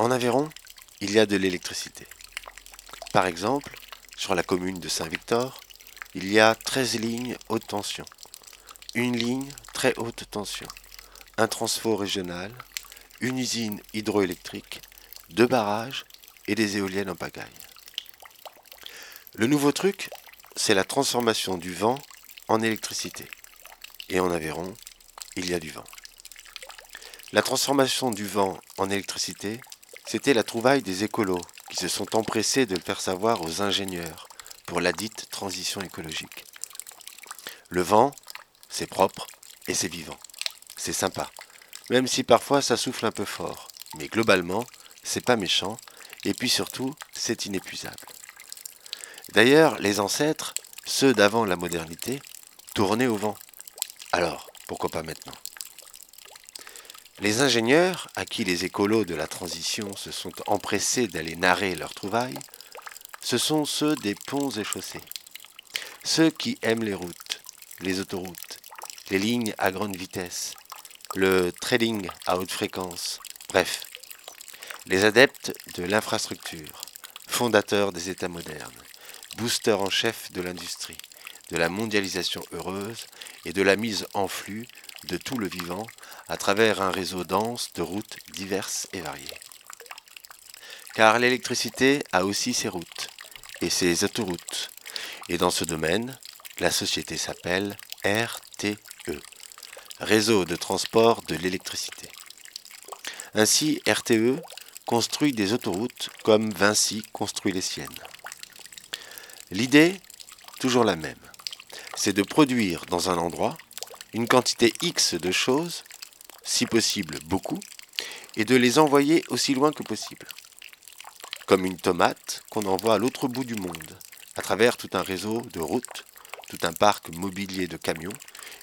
En 0.00 0.10
Aveyron, 0.10 0.48
il 1.02 1.10
y 1.10 1.18
a 1.18 1.26
de 1.26 1.36
l'électricité. 1.36 2.06
Par 3.12 3.26
exemple, 3.26 3.78
sur 4.16 4.34
la 4.34 4.42
commune 4.42 4.78
de 4.78 4.88
Saint-Victor, 4.88 5.60
il 6.14 6.32
y 6.32 6.40
a 6.40 6.54
13 6.54 6.98
lignes 7.00 7.36
haute 7.50 7.66
tension, 7.66 8.06
une 8.94 9.14
ligne 9.14 9.50
très 9.74 9.92
haute 9.98 10.24
tension, 10.30 10.66
un 11.36 11.48
transfo 11.48 11.96
régional, 11.96 12.50
une 13.20 13.36
usine 13.38 13.78
hydroélectrique, 13.92 14.80
deux 15.28 15.46
barrages 15.46 16.06
et 16.48 16.54
des 16.54 16.78
éoliennes 16.78 17.10
en 17.10 17.14
pagaille. 17.14 17.44
Le 19.34 19.46
nouveau 19.46 19.70
truc, 19.70 20.08
c'est 20.56 20.72
la 20.72 20.84
transformation 20.84 21.58
du 21.58 21.74
vent 21.74 21.98
en 22.48 22.62
électricité. 22.62 23.28
Et 24.08 24.18
en 24.18 24.30
Aveyron, 24.30 24.74
il 25.36 25.50
y 25.50 25.52
a 25.52 25.60
du 25.60 25.70
vent. 25.70 25.84
La 27.34 27.42
transformation 27.42 28.10
du 28.10 28.26
vent 28.26 28.58
en 28.78 28.88
électricité, 28.88 29.60
c'était 30.10 30.34
la 30.34 30.42
trouvaille 30.42 30.82
des 30.82 31.04
écolos 31.04 31.40
qui 31.70 31.76
se 31.76 31.86
sont 31.86 32.16
empressés 32.16 32.66
de 32.66 32.74
le 32.74 32.80
faire 32.80 33.00
savoir 33.00 33.42
aux 33.42 33.62
ingénieurs 33.62 34.26
pour 34.66 34.80
la 34.80 34.90
dite 34.90 35.30
transition 35.30 35.80
écologique. 35.82 36.44
Le 37.68 37.82
vent, 37.82 38.10
c'est 38.68 38.88
propre 38.88 39.28
et 39.68 39.74
c'est 39.74 39.86
vivant. 39.86 40.18
C'est 40.76 40.92
sympa, 40.92 41.30
même 41.90 42.08
si 42.08 42.24
parfois 42.24 42.60
ça 42.60 42.76
souffle 42.76 43.06
un 43.06 43.12
peu 43.12 43.24
fort. 43.24 43.68
Mais 43.98 44.08
globalement, 44.08 44.66
c'est 45.04 45.24
pas 45.24 45.36
méchant 45.36 45.78
et 46.24 46.34
puis 46.34 46.48
surtout, 46.48 46.92
c'est 47.12 47.46
inépuisable. 47.46 48.08
D'ailleurs, 49.32 49.78
les 49.78 50.00
ancêtres, 50.00 50.54
ceux 50.86 51.14
d'avant 51.14 51.44
la 51.44 51.54
modernité, 51.54 52.20
tournaient 52.74 53.06
au 53.06 53.16
vent. 53.16 53.36
Alors, 54.10 54.50
pourquoi 54.66 54.90
pas 54.90 55.04
maintenant? 55.04 55.34
Les 57.20 57.42
ingénieurs, 57.42 58.08
à 58.16 58.24
qui 58.24 58.44
les 58.44 58.64
écolos 58.64 59.04
de 59.04 59.14
la 59.14 59.26
transition 59.26 59.94
se 59.94 60.10
sont 60.10 60.32
empressés 60.46 61.06
d'aller 61.06 61.36
narrer 61.36 61.74
leurs 61.74 61.92
trouvailles, 61.92 62.38
ce 63.20 63.36
sont 63.36 63.66
ceux 63.66 63.94
des 63.96 64.14
ponts 64.14 64.48
et 64.48 64.64
chaussées. 64.64 65.02
Ceux 66.02 66.30
qui 66.30 66.58
aiment 66.62 66.82
les 66.82 66.94
routes, 66.94 67.42
les 67.80 68.00
autoroutes, 68.00 68.58
les 69.10 69.18
lignes 69.18 69.54
à 69.58 69.70
grande 69.70 69.96
vitesse, 69.96 70.54
le 71.14 71.52
trading 71.52 72.08
à 72.24 72.38
haute 72.38 72.50
fréquence, 72.50 73.20
bref, 73.50 73.84
les 74.86 75.04
adeptes 75.04 75.52
de 75.74 75.84
l'infrastructure, 75.84 76.80
fondateurs 77.28 77.92
des 77.92 78.08
États 78.08 78.28
modernes, 78.28 78.82
boosters 79.36 79.82
en 79.82 79.90
chef 79.90 80.32
de 80.32 80.40
l'industrie, 80.40 80.96
de 81.50 81.58
la 81.58 81.68
mondialisation 81.68 82.42
heureuse 82.52 83.06
et 83.44 83.52
de 83.52 83.60
la 83.60 83.76
mise 83.76 84.06
en 84.14 84.26
flux 84.26 84.66
de 85.04 85.16
tout 85.16 85.38
le 85.38 85.48
vivant 85.48 85.86
à 86.28 86.36
travers 86.36 86.80
un 86.82 86.90
réseau 86.90 87.24
dense 87.24 87.72
de 87.74 87.82
routes 87.82 88.16
diverses 88.32 88.86
et 88.92 89.00
variées. 89.00 89.26
Car 90.94 91.18
l'électricité 91.18 92.02
a 92.12 92.24
aussi 92.24 92.52
ses 92.52 92.68
routes 92.68 93.08
et 93.60 93.70
ses 93.70 94.04
autoroutes. 94.04 94.70
Et 95.28 95.38
dans 95.38 95.50
ce 95.50 95.64
domaine, 95.64 96.18
la 96.58 96.70
société 96.70 97.16
s'appelle 97.16 97.76
RTE, 98.04 98.76
Réseau 100.00 100.46
de 100.46 100.56
transport 100.56 101.22
de 101.22 101.34
l'électricité. 101.34 102.08
Ainsi, 103.34 103.82
RTE 103.86 104.40
construit 104.86 105.32
des 105.32 105.52
autoroutes 105.52 106.08
comme 106.24 106.50
Vinci 106.50 107.02
construit 107.12 107.52
les 107.52 107.60
siennes. 107.60 107.88
L'idée, 109.50 110.00
toujours 110.58 110.84
la 110.84 110.96
même, 110.96 111.18
c'est 111.96 112.12
de 112.12 112.22
produire 112.22 112.86
dans 112.86 113.10
un 113.10 113.18
endroit 113.18 113.58
une 114.12 114.28
quantité 114.28 114.72
X 114.82 115.14
de 115.14 115.30
choses, 115.30 115.84
si 116.42 116.66
possible 116.66 117.18
beaucoup, 117.26 117.60
et 118.36 118.44
de 118.44 118.56
les 118.56 118.78
envoyer 118.78 119.24
aussi 119.28 119.54
loin 119.54 119.72
que 119.72 119.82
possible. 119.82 120.26
Comme 121.46 121.64
une 121.64 121.76
tomate 121.76 122.42
qu'on 122.50 122.66
envoie 122.66 122.94
à 122.94 122.98
l'autre 122.98 123.28
bout 123.28 123.44
du 123.44 123.54
monde, 123.54 123.98
à 124.36 124.42
travers 124.42 124.76
tout 124.76 124.90
un 124.92 125.02
réseau 125.02 125.42
de 125.52 125.60
routes, 125.60 126.04
tout 126.48 126.58
un 126.62 126.72
parc 126.72 127.14
mobilier 127.14 127.66
de 127.66 127.76
camions, 127.76 128.12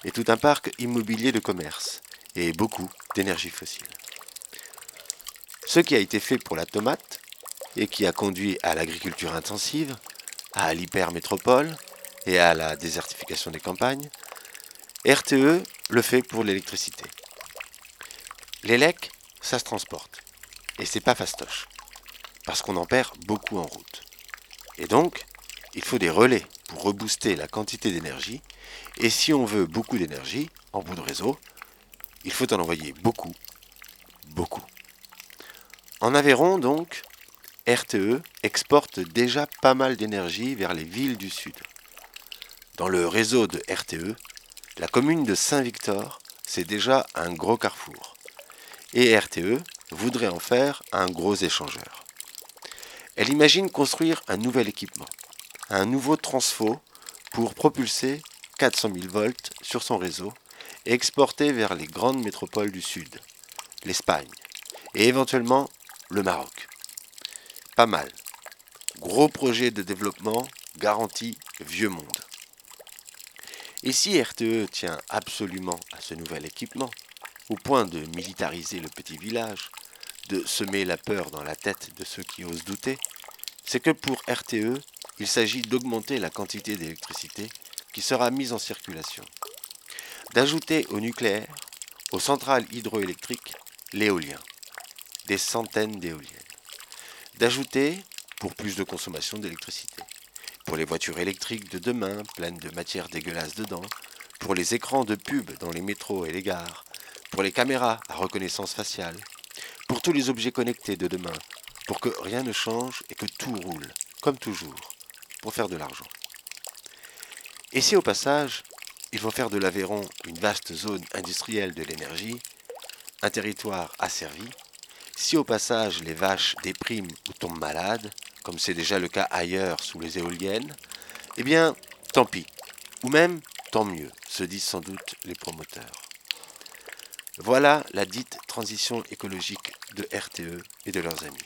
et 0.04 0.10
tout 0.10 0.24
un 0.28 0.36
parc 0.36 0.72
immobilier 0.78 1.32
de 1.32 1.38
commerce, 1.38 2.00
et 2.34 2.52
beaucoup 2.52 2.88
d'énergie 3.14 3.50
fossile. 3.50 3.86
Ce 5.66 5.80
qui 5.80 5.94
a 5.94 5.98
été 5.98 6.20
fait 6.20 6.38
pour 6.38 6.56
la 6.56 6.66
tomate, 6.66 7.20
et 7.76 7.86
qui 7.86 8.06
a 8.06 8.12
conduit 8.12 8.58
à 8.62 8.74
l'agriculture 8.74 9.34
intensive, 9.34 9.96
à 10.52 10.72
l'hypermétropole 10.74 11.76
et 12.26 12.38
à 12.38 12.54
la 12.54 12.76
désertification 12.76 13.50
des 13.50 13.60
campagnes, 13.60 14.08
RTE 15.06 15.62
le 15.90 16.02
fait 16.02 16.22
pour 16.22 16.42
l'électricité. 16.42 17.04
L'élec, 18.64 19.12
ça 19.40 19.60
se 19.60 19.64
transporte. 19.64 20.20
Et 20.80 20.86
c'est 20.86 21.00
pas 21.00 21.14
fastoche. 21.14 21.68
Parce 22.44 22.62
qu'on 22.62 22.74
en 22.74 22.84
perd 22.84 23.16
beaucoup 23.24 23.58
en 23.58 23.62
route. 23.62 24.02
Et 24.76 24.86
donc, 24.86 25.24
il 25.74 25.84
faut 25.84 25.98
des 25.98 26.10
relais 26.10 26.44
pour 26.66 26.82
rebooster 26.82 27.36
la 27.36 27.46
quantité 27.46 27.92
d'énergie. 27.92 28.42
Et 28.96 29.08
si 29.08 29.32
on 29.32 29.44
veut 29.44 29.66
beaucoup 29.66 29.98
d'énergie 29.98 30.50
en 30.72 30.82
bout 30.82 30.96
de 30.96 31.00
réseau, 31.00 31.38
il 32.24 32.32
faut 32.32 32.52
en 32.52 32.58
envoyer 32.58 32.92
beaucoup, 32.94 33.32
beaucoup. 34.30 34.64
En 36.00 36.12
Aveyron, 36.12 36.58
donc, 36.58 37.02
RTE 37.68 38.20
exporte 38.42 38.98
déjà 38.98 39.46
pas 39.62 39.74
mal 39.74 39.96
d'énergie 39.96 40.56
vers 40.56 40.74
les 40.74 40.84
villes 40.84 41.16
du 41.16 41.30
Sud. 41.30 41.54
Dans 42.76 42.88
le 42.88 43.06
réseau 43.06 43.46
de 43.46 43.62
RTE, 43.72 44.16
la 44.78 44.88
commune 44.88 45.24
de 45.24 45.34
Saint-Victor, 45.34 46.20
c'est 46.46 46.64
déjà 46.64 47.06
un 47.14 47.32
gros 47.32 47.56
carrefour. 47.56 48.16
Et 48.94 49.18
RTE 49.18 49.62
voudrait 49.90 50.28
en 50.28 50.38
faire 50.38 50.82
un 50.92 51.06
gros 51.06 51.34
échangeur. 51.34 52.04
Elle 53.16 53.30
imagine 53.30 53.70
construire 53.70 54.22
un 54.28 54.36
nouvel 54.36 54.68
équipement, 54.68 55.08
un 55.68 55.84
nouveau 55.84 56.16
transfo 56.16 56.80
pour 57.32 57.54
propulser 57.54 58.22
400 58.58 58.90
000 58.94 59.08
volts 59.08 59.50
sur 59.62 59.82
son 59.82 59.98
réseau 59.98 60.32
et 60.86 60.92
exporter 60.92 61.52
vers 61.52 61.74
les 61.74 61.86
grandes 61.86 62.22
métropoles 62.22 62.70
du 62.70 62.82
Sud, 62.82 63.20
l'Espagne 63.84 64.30
et 64.94 65.08
éventuellement 65.08 65.68
le 66.10 66.22
Maroc 66.22 66.68
pas 67.78 67.86
mal. 67.86 68.10
Gros 68.98 69.28
projet 69.28 69.70
de 69.70 69.82
développement, 69.82 70.48
garantie 70.78 71.38
vieux 71.60 71.88
monde. 71.88 72.27
Et 73.88 73.92
si 73.92 74.20
RTE 74.20 74.70
tient 74.70 75.00
absolument 75.08 75.80
à 75.92 76.02
ce 76.02 76.12
nouvel 76.12 76.44
équipement, 76.44 76.90
au 77.48 77.54
point 77.54 77.86
de 77.86 78.00
militariser 78.14 78.80
le 78.80 78.88
petit 78.90 79.16
village, 79.16 79.70
de 80.28 80.44
semer 80.44 80.84
la 80.84 80.98
peur 80.98 81.30
dans 81.30 81.42
la 81.42 81.56
tête 81.56 81.96
de 81.96 82.04
ceux 82.04 82.22
qui 82.22 82.44
osent 82.44 82.66
douter, 82.66 82.98
c'est 83.64 83.80
que 83.80 83.88
pour 83.88 84.20
RTE, 84.28 84.78
il 85.20 85.26
s'agit 85.26 85.62
d'augmenter 85.62 86.18
la 86.18 86.28
quantité 86.28 86.76
d'électricité 86.76 87.48
qui 87.94 88.02
sera 88.02 88.30
mise 88.30 88.52
en 88.52 88.58
circulation, 88.58 89.24
d'ajouter 90.34 90.86
au 90.90 91.00
nucléaire, 91.00 91.54
aux 92.12 92.20
centrales 92.20 92.66
hydroélectriques, 92.70 93.54
l'éolien, 93.94 94.38
des 95.28 95.38
centaines 95.38 95.98
d'éoliennes 95.98 96.36
d'ajouter 97.38 97.98
pour 98.38 98.54
plus 98.54 98.76
de 98.76 98.82
consommation 98.82 99.38
d'électricité. 99.38 100.02
Pour 100.68 100.76
les 100.76 100.84
voitures 100.84 101.18
électriques 101.18 101.70
de 101.70 101.78
demain, 101.78 102.22
pleines 102.36 102.58
de 102.58 102.68
matière 102.74 103.08
dégueulasse 103.08 103.54
dedans, 103.54 103.80
pour 104.38 104.54
les 104.54 104.74
écrans 104.74 105.06
de 105.06 105.14
pub 105.14 105.50
dans 105.60 105.70
les 105.70 105.80
métros 105.80 106.26
et 106.26 106.30
les 106.30 106.42
gares, 106.42 106.84
pour 107.30 107.42
les 107.42 107.52
caméras 107.52 108.00
à 108.10 108.16
reconnaissance 108.16 108.74
faciale, 108.74 109.16
pour 109.88 110.02
tous 110.02 110.12
les 110.12 110.28
objets 110.28 110.52
connectés 110.52 110.96
de 110.96 111.06
demain, 111.06 111.32
pour 111.86 112.00
que 112.00 112.10
rien 112.20 112.42
ne 112.42 112.52
change 112.52 113.02
et 113.08 113.14
que 113.14 113.24
tout 113.24 113.54
roule, 113.54 113.88
comme 114.20 114.36
toujours, 114.36 114.92
pour 115.40 115.54
faire 115.54 115.70
de 115.70 115.76
l'argent. 115.76 116.06
Et 117.72 117.80
si 117.80 117.96
au 117.96 118.02
passage, 118.02 118.62
il 119.12 119.20
faut 119.20 119.30
faire 119.30 119.48
de 119.48 119.56
l'Aveyron 119.56 120.02
une 120.26 120.38
vaste 120.38 120.74
zone 120.74 121.04
industrielle 121.14 121.72
de 121.72 121.82
l'énergie, 121.82 122.38
un 123.22 123.30
territoire 123.30 123.90
asservi, 123.98 124.50
si 125.16 125.38
au 125.38 125.44
passage 125.44 126.02
les 126.02 126.14
vaches 126.14 126.56
dépriment 126.62 127.10
ou 127.30 127.32
tombent 127.32 127.58
malades, 127.58 128.10
comme 128.42 128.58
c'est 128.58 128.74
déjà 128.74 128.98
le 128.98 129.08
cas 129.08 129.26
ailleurs 129.30 129.82
sous 129.82 130.00
les 130.00 130.18
éoliennes, 130.18 130.74
eh 131.36 131.42
bien, 131.42 131.74
tant 132.12 132.24
pis. 132.24 132.46
Ou 133.02 133.08
même, 133.08 133.40
tant 133.70 133.84
mieux, 133.84 134.10
se 134.28 134.44
disent 134.44 134.64
sans 134.64 134.80
doute 134.80 135.14
les 135.24 135.34
promoteurs. 135.34 136.02
Voilà 137.38 137.84
la 137.92 138.04
dite 138.04 138.38
transition 138.46 139.02
écologique 139.10 139.72
de 139.94 140.08
RTE 140.12 140.62
et 140.86 140.92
de 140.92 141.00
leurs 141.00 141.22
amis. 141.24 141.36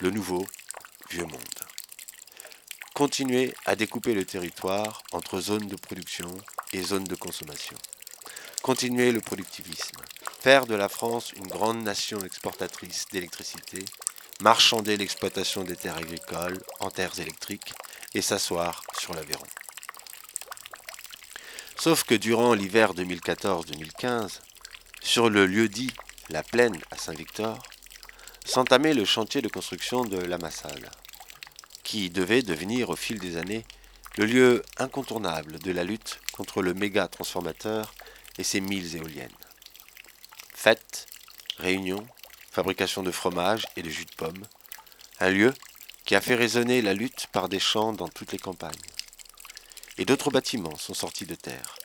Le 0.00 0.10
nouveau 0.10 0.46
vieux 1.10 1.26
monde. 1.26 1.40
Continuer 2.94 3.54
à 3.66 3.76
découper 3.76 4.14
le 4.14 4.24
territoire 4.24 5.02
entre 5.12 5.40
zones 5.40 5.68
de 5.68 5.76
production 5.76 6.36
et 6.72 6.82
zones 6.82 7.04
de 7.04 7.14
consommation. 7.14 7.76
Continuer 8.62 9.12
le 9.12 9.20
productivisme 9.20 10.00
faire 10.42 10.66
de 10.66 10.74
la 10.74 10.88
France 10.88 11.32
une 11.36 11.46
grande 11.46 11.84
nation 11.84 12.18
exportatrice 12.24 13.06
d'électricité, 13.12 13.84
marchander 14.42 14.96
l'exploitation 14.96 15.62
des 15.62 15.76
terres 15.76 15.98
agricoles 15.98 16.60
en 16.80 16.90
terres 16.90 17.18
électriques 17.20 17.72
et 18.12 18.22
s'asseoir 18.22 18.82
sur 18.98 19.14
l'Aveyron. 19.14 19.46
Sauf 21.78 22.02
que 22.02 22.14
durant 22.14 22.52
l'hiver 22.52 22.92
2014-2015, 22.94 24.40
sur 25.00 25.30
le 25.30 25.46
lieu 25.46 25.68
dit 25.68 25.92
La 26.28 26.42
Plaine 26.42 26.78
à 26.90 26.96
Saint-Victor, 26.96 27.58
s'entamait 28.44 28.94
le 28.94 29.04
chantier 29.04 29.42
de 29.42 29.48
construction 29.48 30.04
de 30.04 30.18
l'Amassade, 30.18 30.90
qui 31.84 32.10
devait 32.10 32.42
devenir 32.42 32.90
au 32.90 32.96
fil 32.96 33.20
des 33.20 33.36
années 33.36 33.64
le 34.16 34.26
lieu 34.26 34.62
incontournable 34.78 35.60
de 35.60 35.70
la 35.70 35.84
lutte 35.84 36.20
contre 36.32 36.62
le 36.62 36.74
méga 36.74 37.06
transformateur 37.06 37.94
et 38.38 38.42
ses 38.42 38.60
mille 38.60 38.96
éoliennes. 38.96 39.30
Fêtes, 40.52 41.06
réunions, 41.58 42.06
fabrication 42.52 43.02
de 43.02 43.10
fromage 43.10 43.66
et 43.76 43.82
de 43.82 43.88
jus 43.88 44.04
de 44.04 44.14
pomme, 44.14 44.42
un 45.20 45.30
lieu 45.30 45.54
qui 46.04 46.14
a 46.14 46.20
fait 46.20 46.34
résonner 46.34 46.82
la 46.82 46.92
lutte 46.92 47.26
par 47.32 47.48
des 47.48 47.58
champs 47.58 47.94
dans 47.94 48.08
toutes 48.08 48.32
les 48.32 48.38
campagnes. 48.38 48.72
Et 49.96 50.04
d'autres 50.04 50.30
bâtiments 50.30 50.76
sont 50.76 50.92
sortis 50.92 51.24
de 51.24 51.34
terre. 51.34 51.76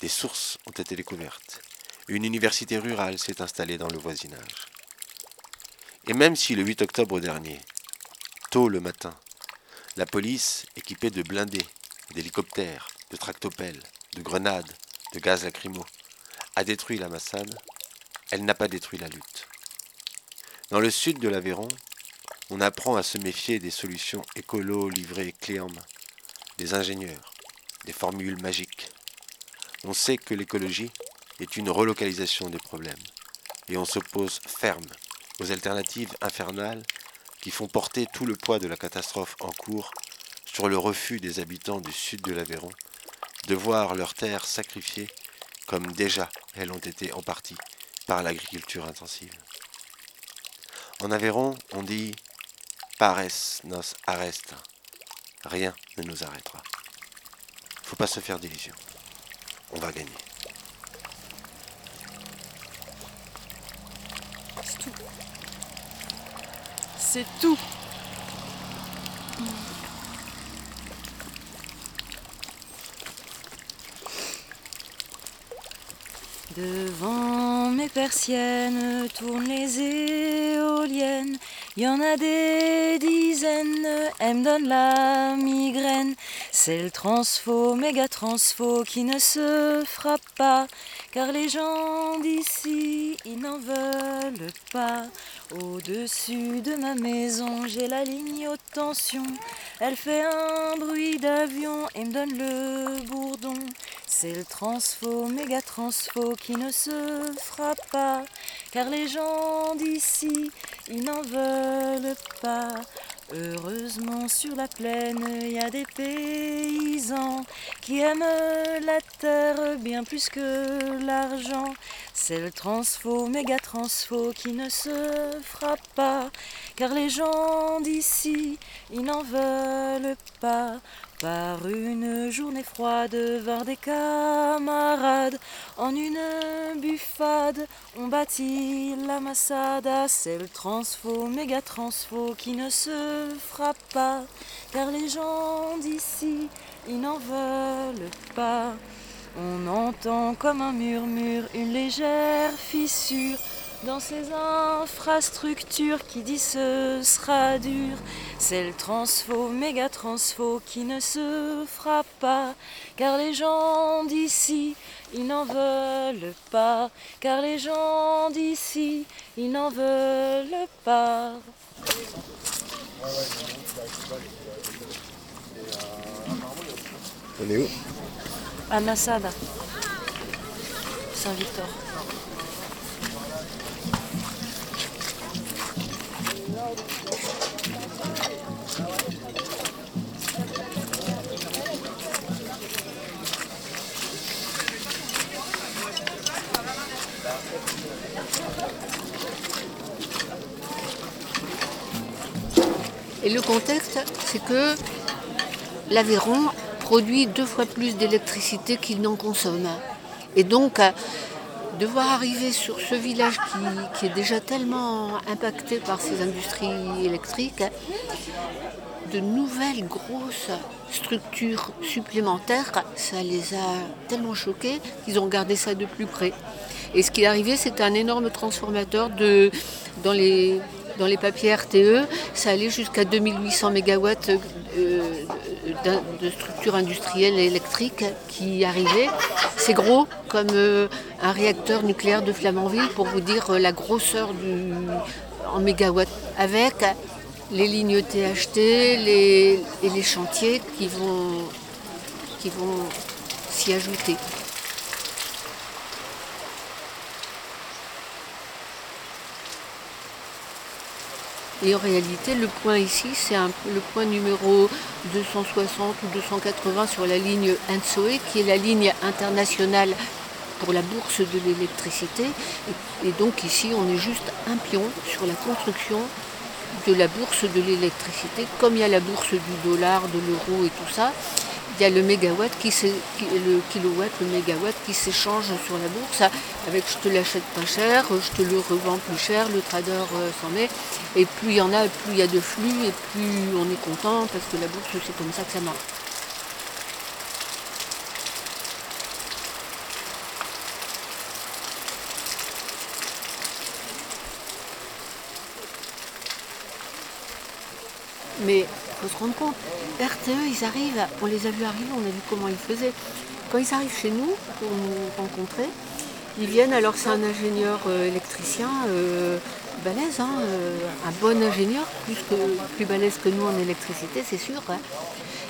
Des 0.00 0.08
sources 0.08 0.58
ont 0.66 0.70
été 0.70 0.94
découvertes. 0.94 1.60
Une 2.06 2.24
université 2.24 2.78
rurale 2.78 3.18
s'est 3.18 3.42
installée 3.42 3.76
dans 3.76 3.88
le 3.88 3.98
voisinage. 3.98 4.68
Et 6.06 6.14
même 6.14 6.36
si 6.36 6.54
le 6.54 6.62
8 6.62 6.82
octobre 6.82 7.18
dernier, 7.18 7.58
tôt 8.50 8.68
le 8.68 8.78
matin, 8.80 9.18
la 9.96 10.06
police, 10.06 10.66
équipée 10.76 11.10
de 11.10 11.22
blindés, 11.22 11.66
d'hélicoptères, 12.14 12.88
de 13.10 13.16
tractopelles, 13.16 13.82
de 14.14 14.22
grenades, 14.22 14.76
de 15.12 15.18
gaz 15.18 15.42
lacrymo, 15.42 15.84
a 16.54 16.62
détruit 16.62 16.98
la 16.98 17.08
Massade, 17.08 17.58
elle 18.30 18.44
n'a 18.44 18.54
pas 18.54 18.68
détruit 18.68 18.98
la 18.98 19.08
lutte. 19.08 19.33
Dans 20.70 20.80
le 20.80 20.90
sud 20.90 21.18
de 21.18 21.28
l'Aveyron, 21.28 21.68
on 22.48 22.62
apprend 22.62 22.96
à 22.96 23.02
se 23.02 23.18
méfier 23.18 23.58
des 23.58 23.70
solutions 23.70 24.22
écolo 24.34 24.88
livrées 24.88 25.32
clé 25.32 25.60
en 25.60 25.68
main, 25.68 25.84
des 26.56 26.72
ingénieurs, 26.72 27.32
des 27.84 27.92
formules 27.92 28.40
magiques. 28.40 28.88
On 29.84 29.92
sait 29.92 30.16
que 30.16 30.32
l'écologie 30.32 30.90
est 31.38 31.58
une 31.58 31.68
relocalisation 31.68 32.48
des 32.48 32.58
problèmes, 32.58 32.94
et 33.68 33.76
on 33.76 33.84
s'oppose 33.84 34.40
ferme 34.46 34.86
aux 35.38 35.52
alternatives 35.52 36.14
infernales 36.22 36.82
qui 37.42 37.50
font 37.50 37.68
porter 37.68 38.06
tout 38.14 38.24
le 38.24 38.34
poids 38.34 38.58
de 38.58 38.66
la 38.66 38.78
catastrophe 38.78 39.36
en 39.40 39.50
cours 39.50 39.90
sur 40.46 40.70
le 40.70 40.78
refus 40.78 41.20
des 41.20 41.40
habitants 41.40 41.82
du 41.82 41.92
sud 41.92 42.22
de 42.22 42.32
l'Aveyron 42.32 42.70
de 43.48 43.54
voir 43.54 43.94
leurs 43.94 44.14
terres 44.14 44.46
sacrifiées 44.46 45.10
comme 45.66 45.92
déjà 45.92 46.30
elles 46.54 46.72
ont 46.72 46.78
été 46.78 47.12
en 47.12 47.22
partie 47.22 47.56
par 48.06 48.22
l'agriculture 48.22 48.86
intensive. 48.86 49.32
En 51.00 51.10
Aveyron, 51.10 51.56
on 51.72 51.82
dit 51.82 52.14
Pares 52.98 53.60
nos 53.64 53.82
arresta. 54.06 54.56
Rien 55.44 55.74
ne 55.96 56.04
nous 56.04 56.22
arrêtera. 56.22 56.62
Faut 57.82 57.96
pas 57.96 58.06
se 58.06 58.20
faire 58.20 58.38
d'illusions. 58.38 58.74
On 59.72 59.78
va 59.78 59.92
gagner. 59.92 60.10
C'est 64.62 64.78
tout. 64.78 64.92
C'est 66.98 67.26
tout. 67.40 67.58
Devant 76.56 77.53
mes 77.74 77.88
persiennes 77.88 79.08
tournent 79.18 79.48
les 79.48 79.80
éoliennes. 79.80 81.36
Y 81.76 81.86
en 81.86 82.00
a 82.00 82.16
des 82.16 82.98
dizaines, 83.00 83.86
elles 84.20 84.36
me 84.36 84.44
donnent 84.44 84.68
la 84.68 85.34
migraine. 85.36 86.14
C'est 86.52 86.82
le 86.82 86.90
transfo, 86.90 87.74
méga 87.74 88.06
transfo 88.06 88.84
qui 88.84 89.02
ne 89.02 89.18
se 89.18 89.82
frappe 89.86 90.28
pas. 90.36 90.66
Car 91.10 91.32
les 91.32 91.48
gens 91.48 92.18
d'ici, 92.20 93.16
ils 93.24 93.38
n'en 93.38 93.58
veulent 93.58 94.52
pas. 94.72 95.04
Au-dessus 95.60 96.60
de 96.60 96.74
ma 96.76 96.94
maison, 96.94 97.66
j'ai 97.66 97.88
la 97.88 98.04
ligne 98.04 98.48
haute 98.48 98.60
tension. 98.72 99.24
Elle 99.80 99.96
fait 99.96 100.22
un 100.22 100.76
bruit 100.78 101.18
d'avion 101.18 101.88
et 101.94 102.04
me 102.04 102.12
donne 102.12 102.38
le 102.38 103.02
bourdon. 103.06 103.58
C'est 104.24 104.32
le 104.32 104.44
transfo, 104.46 105.26
méga 105.26 105.60
transfo 105.60 106.32
qui 106.32 106.56
ne 106.56 106.70
se 106.70 107.30
frappe 107.36 107.90
pas. 107.90 108.24
Car 108.70 108.88
les 108.88 109.06
gens 109.06 109.74
d'ici, 109.74 110.50
ils 110.88 111.04
n'en 111.04 111.20
veulent 111.20 112.16
pas. 112.40 112.72
Heureusement 113.34 114.26
sur 114.28 114.56
la 114.56 114.66
plaine, 114.66 115.22
il 115.42 115.52
y 115.52 115.58
a 115.58 115.68
des 115.68 115.84
paysans 115.94 117.44
qui 117.82 118.00
aiment 118.00 118.24
la 118.86 118.98
terre 119.18 119.76
bien 119.78 120.04
plus 120.04 120.30
que 120.30 121.04
l'argent. 121.04 121.74
C'est 122.14 122.38
le 122.38 122.50
transfo, 122.50 123.26
méga 123.26 123.58
transfo 123.58 124.32
qui 124.34 124.52
ne 124.52 124.70
se 124.70 125.38
frappe 125.42 125.86
pas, 125.94 126.30
car 126.76 126.94
les 126.94 127.10
gens 127.10 127.78
d'ici, 127.80 128.58
ils 128.90 129.02
n'en 129.02 129.22
veulent 129.22 130.16
pas. 130.40 130.80
Par 131.20 131.66
une 131.66 132.30
journée 132.30 132.62
froide, 132.62 133.16
voir 133.44 133.64
des 133.64 133.76
camarades 133.76 135.38
en 135.78 135.94
une 135.94 136.18
buffade, 136.80 137.66
on 137.98 138.08
bâtit 138.08 138.94
la 139.06 139.20
massada. 139.20 140.06
C'est 140.08 140.38
le 140.38 140.48
transfo, 140.48 141.26
méga 141.26 141.62
transfo 141.62 142.34
qui 142.36 142.52
ne 142.52 142.68
se 142.68 143.28
frappe 143.38 143.82
pas, 143.92 144.22
car 144.72 144.90
les 144.90 145.08
gens 145.08 145.78
d'ici, 145.80 146.48
ils 146.88 147.00
n'en 147.00 147.18
veulent 147.18 148.10
pas. 148.34 148.72
On 149.36 149.66
entend 149.66 150.34
comme 150.34 150.60
un 150.60 150.72
murmure 150.72 151.44
une 151.54 151.72
légère 151.72 152.52
fissure 152.52 153.38
dans 153.84 154.00
ces 154.00 154.32
infrastructures 154.32 156.04
qui 156.06 156.22
dit 156.22 156.38
ce 156.38 157.00
sera 157.02 157.58
dur. 157.58 157.96
C'est 158.38 158.64
le 158.64 158.72
transfo, 158.72 159.48
méga 159.48 159.88
transfo 159.88 160.60
qui 160.64 160.84
ne 160.84 161.00
se 161.00 161.64
frappe 161.66 162.06
pas, 162.20 162.54
car 162.96 163.18
les 163.18 163.34
gens 163.34 164.04
d'ici, 164.04 164.76
ils 165.12 165.26
n'en 165.26 165.44
veulent 165.44 166.34
pas, 166.50 166.90
car 167.20 167.40
les 167.40 167.58
gens 167.58 168.30
d'ici, 168.30 169.04
ils 169.36 169.50
n'en 169.50 169.70
veulent 169.70 170.68
pas. 170.84 171.32
On 177.40 177.50
est 177.50 177.58
où? 177.58 177.68
À 178.70 178.80
Saint-Victor. 181.14 181.66
Et 203.22 203.30
le 203.30 203.40
contexte, 203.40 203.98
c'est 204.26 204.42
que 204.44 204.74
l'Aveyron 205.90 206.50
produit 206.80 207.26
deux 207.26 207.46
fois 207.46 207.64
plus 207.64 207.96
d'électricité 207.96 208.76
qu'il 208.76 209.00
n'en 209.00 209.16
consomme. 209.16 209.68
Et 210.36 210.44
donc, 210.44 210.78
euh, 211.84 211.86
devoir 211.86 212.12
arriver 212.12 212.52
sur 212.52 212.80
ce 212.80 212.94
village 212.94 213.36
qui, 213.98 214.06
est 214.06 214.14
déjà 214.14 214.40
tellement 214.40 215.18
impacté 215.30 215.78
par 215.78 216.00
ces 216.00 216.22
industries 216.22 217.04
électriques, 217.04 217.62
de 219.12 219.20
nouvelles 219.20 219.86
grosses 219.86 220.50
structures 220.90 221.72
supplémentaires, 221.82 222.72
ça 222.96 223.22
les 223.22 223.54
a 223.54 224.08
tellement 224.08 224.34
choqués 224.34 224.80
qu'ils 225.04 225.18
ont 225.18 225.26
gardé 225.26 225.56
ça 225.56 225.74
de 225.74 225.84
plus 225.84 226.06
près. 226.06 226.32
Et 226.94 227.02
ce 227.02 227.10
qui 227.10 227.22
est 227.22 227.26
arrivé, 227.26 227.56
c'est 227.56 227.80
un 227.80 227.94
énorme 227.94 228.30
transformateur 228.30 229.10
de, 229.10 229.50
dans, 230.02 230.12
les, 230.12 230.60
dans 230.98 231.06
les 231.06 231.16
papiers 231.16 231.54
RTE. 231.54 232.06
Ça 232.34 232.50
allait 232.50 232.70
jusqu'à 232.70 233.04
2800 233.04 233.70
MW 233.70 234.08
de 236.20 236.30
structures 236.30 236.74
industrielles 236.74 237.38
électriques 237.38 238.04
qui 238.28 238.64
arrivaient. 238.64 239.08
C'est 239.56 239.74
gros 239.74 240.06
comme 240.28 240.48
euh, 240.52 240.88
un 241.22 241.32
réacteur 241.32 241.82
nucléaire 241.82 242.22
de 242.22 242.32
Flamanville 242.32 242.88
pour 242.94 243.06
vous 243.06 243.20
dire 243.20 243.50
euh, 243.50 243.58
la 243.58 243.72
grosseur 243.72 244.32
du, 244.34 244.72
en 245.52 245.60
mégawatts. 245.60 246.08
Avec 246.38 246.74
les 247.52 247.68
lignes 247.68 248.02
THT 248.02 248.58
et 248.58 249.58
les 249.82 250.02
chantiers 250.02 250.60
qui 250.76 250.88
vont, 250.88 251.44
qui 252.40 252.50
vont 252.50 252.86
s'y 253.50 253.72
ajouter. 253.72 254.16
Et 261.62 261.74
en 261.74 261.78
réalité, 261.78 262.34
le 262.34 262.48
point 262.48 262.78
ici, 262.78 263.08
c'est 263.14 263.36
le 263.36 263.80
point 263.92 264.04
numéro 264.04 264.68
260 265.14 265.94
ou 266.02 266.06
280 266.14 266.86
sur 266.86 267.06
la 267.06 267.18
ligne 267.18 267.54
Ensoe, 267.70 268.18
qui 268.30 268.40
est 268.40 268.44
la 268.44 268.56
ligne 268.56 268.92
internationale 269.02 269.90
pour 270.60 270.72
la 270.72 270.82
bourse 270.82 271.20
de 271.20 271.40
l'électricité. 271.46 272.24
Et, 273.04 273.12
donc 273.18 273.44
ici, 273.44 273.70
on 273.76 273.92
est 273.92 273.98
juste 273.98 274.32
un 274.48 274.56
pion 274.56 274.82
sur 275.08 275.26
la 275.26 275.34
construction 275.34 276.00
de 276.86 276.94
la 276.94 277.06
bourse 277.08 277.44
de 277.44 277.60
l'électricité. 277.60 278.46
Comme 278.58 278.74
il 278.74 278.80
y 278.80 278.84
a 278.84 278.88
la 278.88 279.00
bourse 279.00 279.30
du 279.30 279.68
dollar, 279.68 280.02
de 280.02 280.18
l'euro 280.26 280.64
et 280.64 280.70
tout 280.70 280.92
ça, 280.92 281.12
il 281.78 281.82
y 281.82 281.86
a 281.86 281.90
le 281.90 282.02
mégawatt 282.02 282.52
qui 282.60 282.72
le 283.20 283.60
kilowatt, 283.70 284.10
le 284.20 284.26
mégawatt 284.28 284.74
qui 284.86 284.94
s'échange 284.94 285.46
sur 285.66 285.76
la 285.78 285.88
bourse 285.88 286.22
avec 286.68 286.84
je 286.88 287.08
te 287.08 287.12
l'achète 287.12 287.42
pas 287.54 287.66
cher, 287.66 288.04
je 288.10 288.42
te 288.42 288.48
le 288.48 288.58
revends 288.58 288.98
plus 288.98 289.18
cher, 289.18 289.48
le 289.48 289.60
trader 289.60 289.90
euh, 289.90 290.30
s'en 290.40 290.50
met. 290.50 290.68
Et 291.16 291.24
plus 291.24 291.50
il 291.50 291.56
y 291.56 291.60
en 291.60 291.72
a, 291.72 291.82
plus 291.82 292.12
il 292.12 292.18
y 292.18 292.22
a 292.22 292.26
de 292.26 292.40
flux 292.40 292.86
et 292.86 292.92
plus 293.12 293.56
on 293.56 293.64
est 293.70 293.80
content 293.82 294.26
parce 294.26 294.44
que 294.52 294.56
la 294.60 294.68
bourse 294.68 294.86
c'est 294.92 295.16
comme 295.16 295.32
ça 295.32 295.42
que 295.42 295.52
ça 295.52 295.60
marche. 295.60 295.76
Mais 308.44 308.60
il 308.60 308.66
faut 309.08 309.08
se 309.08 309.18
rendre 309.18 309.34
compte, 309.34 309.54
RTE, 310.00 310.30
ils 310.50 310.64
arrivent, 310.64 311.06
on 311.22 311.26
les 311.26 311.46
a 311.46 311.50
vus 311.50 311.64
arriver, 311.64 311.90
on 311.94 312.00
a 312.00 312.10
vu 312.10 312.20
comment 312.28 312.48
ils 312.48 312.56
faisaient. 312.56 312.92
Quand 313.50 313.58
ils 313.58 313.74
arrivent 313.74 313.96
chez 313.96 314.10
nous 314.10 314.34
pour 314.58 314.68
nous 314.70 315.22
rencontrer, 315.22 315.68
ils 316.40 316.48
viennent, 316.48 316.72
alors 316.72 316.94
c'est 316.96 317.10
un 317.10 317.22
ingénieur 317.22 317.80
euh, 317.86 318.08
électricien 318.08 318.68
euh, 318.88 319.38
balèze, 319.84 320.18
hein, 320.18 320.30
euh, 320.40 320.76
un 321.06 321.12
bon 321.20 321.40
ingénieur, 321.40 321.86
plus, 322.76 322.84
balèze 322.84 323.18
que 323.22 323.28
nous 323.28 323.44
en 323.44 323.56
électricité, 323.56 324.24
c'est 324.28 324.38
sûr. 324.38 324.60
Hein. 324.68 324.78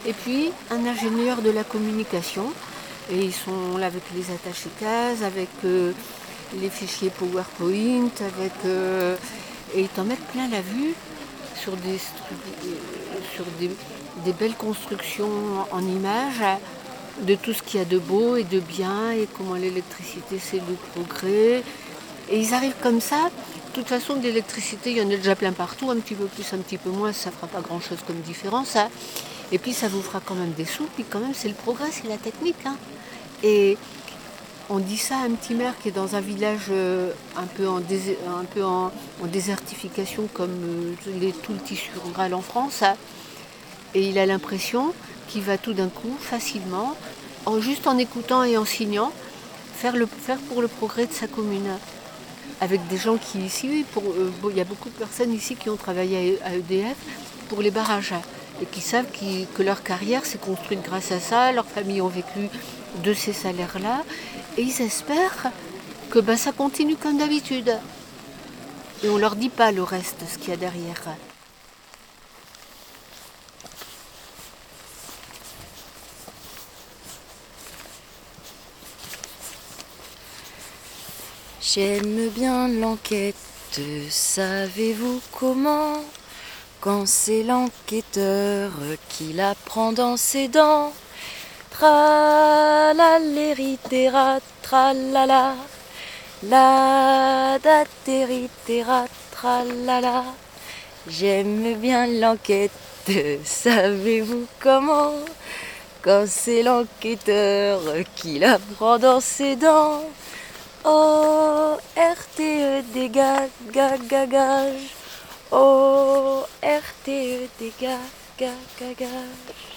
Et 0.07 0.13
puis 0.13 0.51
un 0.71 0.85
ingénieur 0.87 1.41
de 1.41 1.51
la 1.51 1.65
communication, 1.65 2.53
et 3.11 3.19
ils 3.19 3.33
sont 3.33 3.79
là 3.79 3.87
avec 3.87 4.03
les 4.15 4.31
attachés 4.31 4.71
cases, 4.79 5.23
avec 5.23 5.49
les 5.63 6.71
fichiers 6.71 7.11
PowerPoint, 7.11 8.11
avec, 8.21 8.53
et 9.75 9.81
ils 9.81 9.89
t'en 9.89 10.05
mettent 10.05 10.27
plein 10.33 10.49
la 10.49 10.61
vue 10.61 10.95
sur 11.57 11.77
des, 11.77 11.99
sur 13.35 13.45
des, 13.59 14.33
belles 14.33 14.55
constructions 14.55 15.29
en 15.71 15.81
images 15.81 16.45
de 17.23 17.35
tout 17.35 17.53
ce 17.53 17.63
qu'il 17.63 17.79
y 17.79 17.83
a 17.83 17.87
de 17.87 17.99
beau 17.99 18.37
et 18.37 18.45
de 18.45 18.61
bien 18.61 19.13
et 19.13 19.29
comment 19.37 19.55
l'électricité 19.55 20.39
c'est 20.41 20.57
le 20.57 20.77
progrès. 20.95 21.63
Et 22.31 22.41
ils 22.41 22.55
arrivent 22.55 22.77
comme 22.83 23.01
ça. 23.01 23.31
De 23.75 23.81
toute 23.81 23.89
façon, 23.89 24.15
l'électricité, 24.21 24.93
il 24.93 24.99
y 24.99 25.03
en 25.03 25.11
a 25.11 25.17
déjà 25.17 25.35
plein 25.35 25.53
partout, 25.53 25.91
un 25.91 25.97
petit 25.97 26.15
peu 26.15 26.27
plus, 26.27 26.53
un 26.53 26.59
petit 26.59 26.79
peu 26.79 26.91
moins, 26.91 27.13
ça 27.13 27.31
ne 27.31 27.35
fera 27.35 27.49
pas 27.49 27.61
grand-chose 27.61 27.99
comme 28.07 28.21
différence. 28.21 28.77
Hein. 28.77 28.89
Et 29.53 29.59
puis 29.59 29.73
ça 29.73 29.89
vous 29.89 30.01
fera 30.01 30.21
quand 30.25 30.35
même 30.35 30.53
des 30.53 30.65
sous, 30.65 30.87
puis 30.95 31.05
quand 31.09 31.21
même 31.21 31.35
c'est 31.35 31.49
le 31.49 31.55
progrès, 31.55 31.89
c'est 31.91 32.09
la 32.09 32.17
technique. 32.17 32.57
Hein. 32.65 32.77
Et 33.43 33.77
on 34.71 34.79
dit 34.79 34.97
ça 34.97 35.17
à 35.17 35.25
un 35.25 35.31
petit 35.31 35.55
maire 35.55 35.75
qui 35.81 35.89
est 35.89 35.93
dans 35.93 36.17
un 36.17 36.21
village 36.21 36.67
euh, 36.71 37.13
un 37.37 37.47
peu 37.47 37.69
en, 37.69 38.91
désertification 39.25 40.29
comme 40.33 40.95
euh, 41.07 41.31
tout 41.43 41.53
le 41.53 41.59
tissu 41.59 41.91
rural 42.05 42.35
en 42.35 42.41
France. 42.41 42.83
Hein. 42.83 42.95
Et 43.95 44.09
il 44.09 44.19
a 44.19 44.27
l'impression 44.27 44.95
qu'il 45.29 45.43
va 45.43 45.59
tout 45.59 45.73
d'un 45.73 45.89
coup, 45.89 46.17
facilement, 46.19 46.97
en, 47.47 47.61
juste 47.61 47.87
en 47.87 47.99
écoutant 47.99 48.43
et 48.45 48.57
en 48.57 48.65
signant, 48.65 49.13
faire, 49.75 49.97
le, 49.97 50.07
faire 50.07 50.39
pour 50.39 50.63
le 50.63 50.69
progrès 50.69 51.07
de 51.07 51.13
sa 51.13 51.27
commune. 51.27 51.69
Avec 52.61 52.87
des 52.89 52.97
gens 52.97 53.17
qui 53.17 53.41
ici, 53.41 53.85
euh, 53.97 54.31
il 54.51 54.57
y 54.57 54.61
a 54.61 54.65
beaucoup 54.65 54.89
de 54.89 54.95
personnes 54.95 55.33
ici 55.33 55.57
qui 55.57 55.69
ont 55.69 55.77
travaillé 55.77 56.39
à 56.45 56.55
EDF 56.55 56.97
pour 57.49 57.61
les 57.61 57.71
barrages 57.71 58.15
et 58.63 58.67
qui 58.67 58.81
savent 58.81 59.07
que 59.11 59.63
leur 59.63 59.83
carrière 59.83 60.25
s'est 60.25 60.39
construite 60.39 60.81
grâce 60.83 61.13
à 61.13 61.21
ça, 61.21 61.53
leurs 61.53 61.67
familles 61.67 62.01
ont 62.01 62.09
vécu 62.09 62.49
de 63.03 63.13
ces 63.13 63.33
salaires-là, 63.33 64.05
et 64.57 64.63
ils 64.63 64.83
espèrent 64.83 65.51
que 66.11 66.19
ben, 66.19 66.37
ça 66.37 66.53
continue 66.53 66.97
comme 66.97 67.19
d'habitude. 67.19 67.77
Et 69.03 69.09
on 69.09 69.17
ne 69.17 69.21
leur 69.21 69.37
dit 69.37 69.51
pas 69.51 69.73
le 69.73 69.83
reste, 69.83 70.23
ce 70.31 70.39
qu'il 70.39 70.51
y 70.51 70.53
a 70.53 70.57
derrière. 70.57 71.03
J'aime 81.61 82.29
bien 82.29 82.69
l'enquête, 82.69 83.35
savez-vous 84.09 85.21
comment? 85.33 86.05
Quand 86.81 87.05
c'est 87.09 87.43
l'enquêteur 87.43 88.71
qui 89.09 89.33
la 89.33 89.57
prend 89.57 89.93
dans 89.93 90.17
ses 90.17 90.47
dents 90.47 90.93
Tra 91.77 92.93
la 92.95 93.19
la 93.19 94.41
tralala, 94.63 95.57
la 96.43 97.59
da 97.59 97.85
tralala. 99.33 100.25
J'aime 101.09 101.75
bien 101.75 102.07
l'enquête, 102.07 102.71
savez-vous 103.45 104.47
comment? 104.61 105.15
Quand 106.01 106.27
c'est 106.29 106.63
l'enquêteur 106.63 107.81
qui 108.15 108.39
la 108.39 108.61
prend 108.77 108.99
dans 108.99 109.21
ses 109.21 109.57
dents. 109.57 110.05
Oh, 110.85 111.75
RTE 111.97 112.85
dégage, 112.95 113.51
gage. 113.73 114.87
Oh, 115.51 116.45
RTE 116.63 117.49
dégage, 117.59 117.99
gage. 118.39 119.74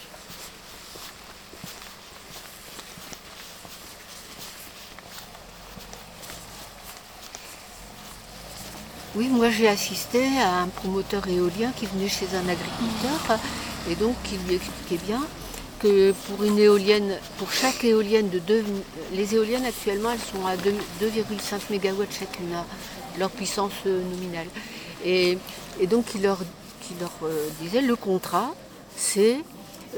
Oui, 9.17 9.29
moi 9.29 9.49
j'ai 9.49 9.67
assisté 9.67 10.27
à 10.39 10.59
un 10.59 10.67
promoteur 10.67 11.27
éolien 11.27 11.71
qui 11.75 11.87
venait 11.87 12.07
chez 12.07 12.27
un 12.35 12.47
agriculteur 12.47 13.39
et 13.89 13.95
donc 13.95 14.15
qui 14.23 14.37
lui 14.47 14.53
expliquait 14.53 15.03
bien 15.07 15.25
que 15.79 16.11
pour 16.11 16.43
une 16.43 16.59
éolienne, 16.59 17.17
pour 17.39 17.51
chaque 17.51 17.83
éolienne 17.83 18.29
de 18.29 18.37
deux, 18.37 18.63
les 19.13 19.33
éoliennes 19.33 19.65
actuellement 19.65 20.11
elles 20.11 20.19
sont 20.19 20.45
à 20.45 20.55
2,5 20.55 21.61
MW 21.71 22.03
chacune, 22.11 22.53
leur 23.17 23.31
puissance 23.31 23.73
nominale. 23.85 24.45
Et, 25.03 25.39
donc 25.89 26.13
il 26.13 26.21
leur, 26.21 26.37
leur 26.99 27.11
euh, 27.23 27.47
disait 27.59 27.81
le 27.81 27.95
contrat 27.95 28.53
c'est 28.95 29.37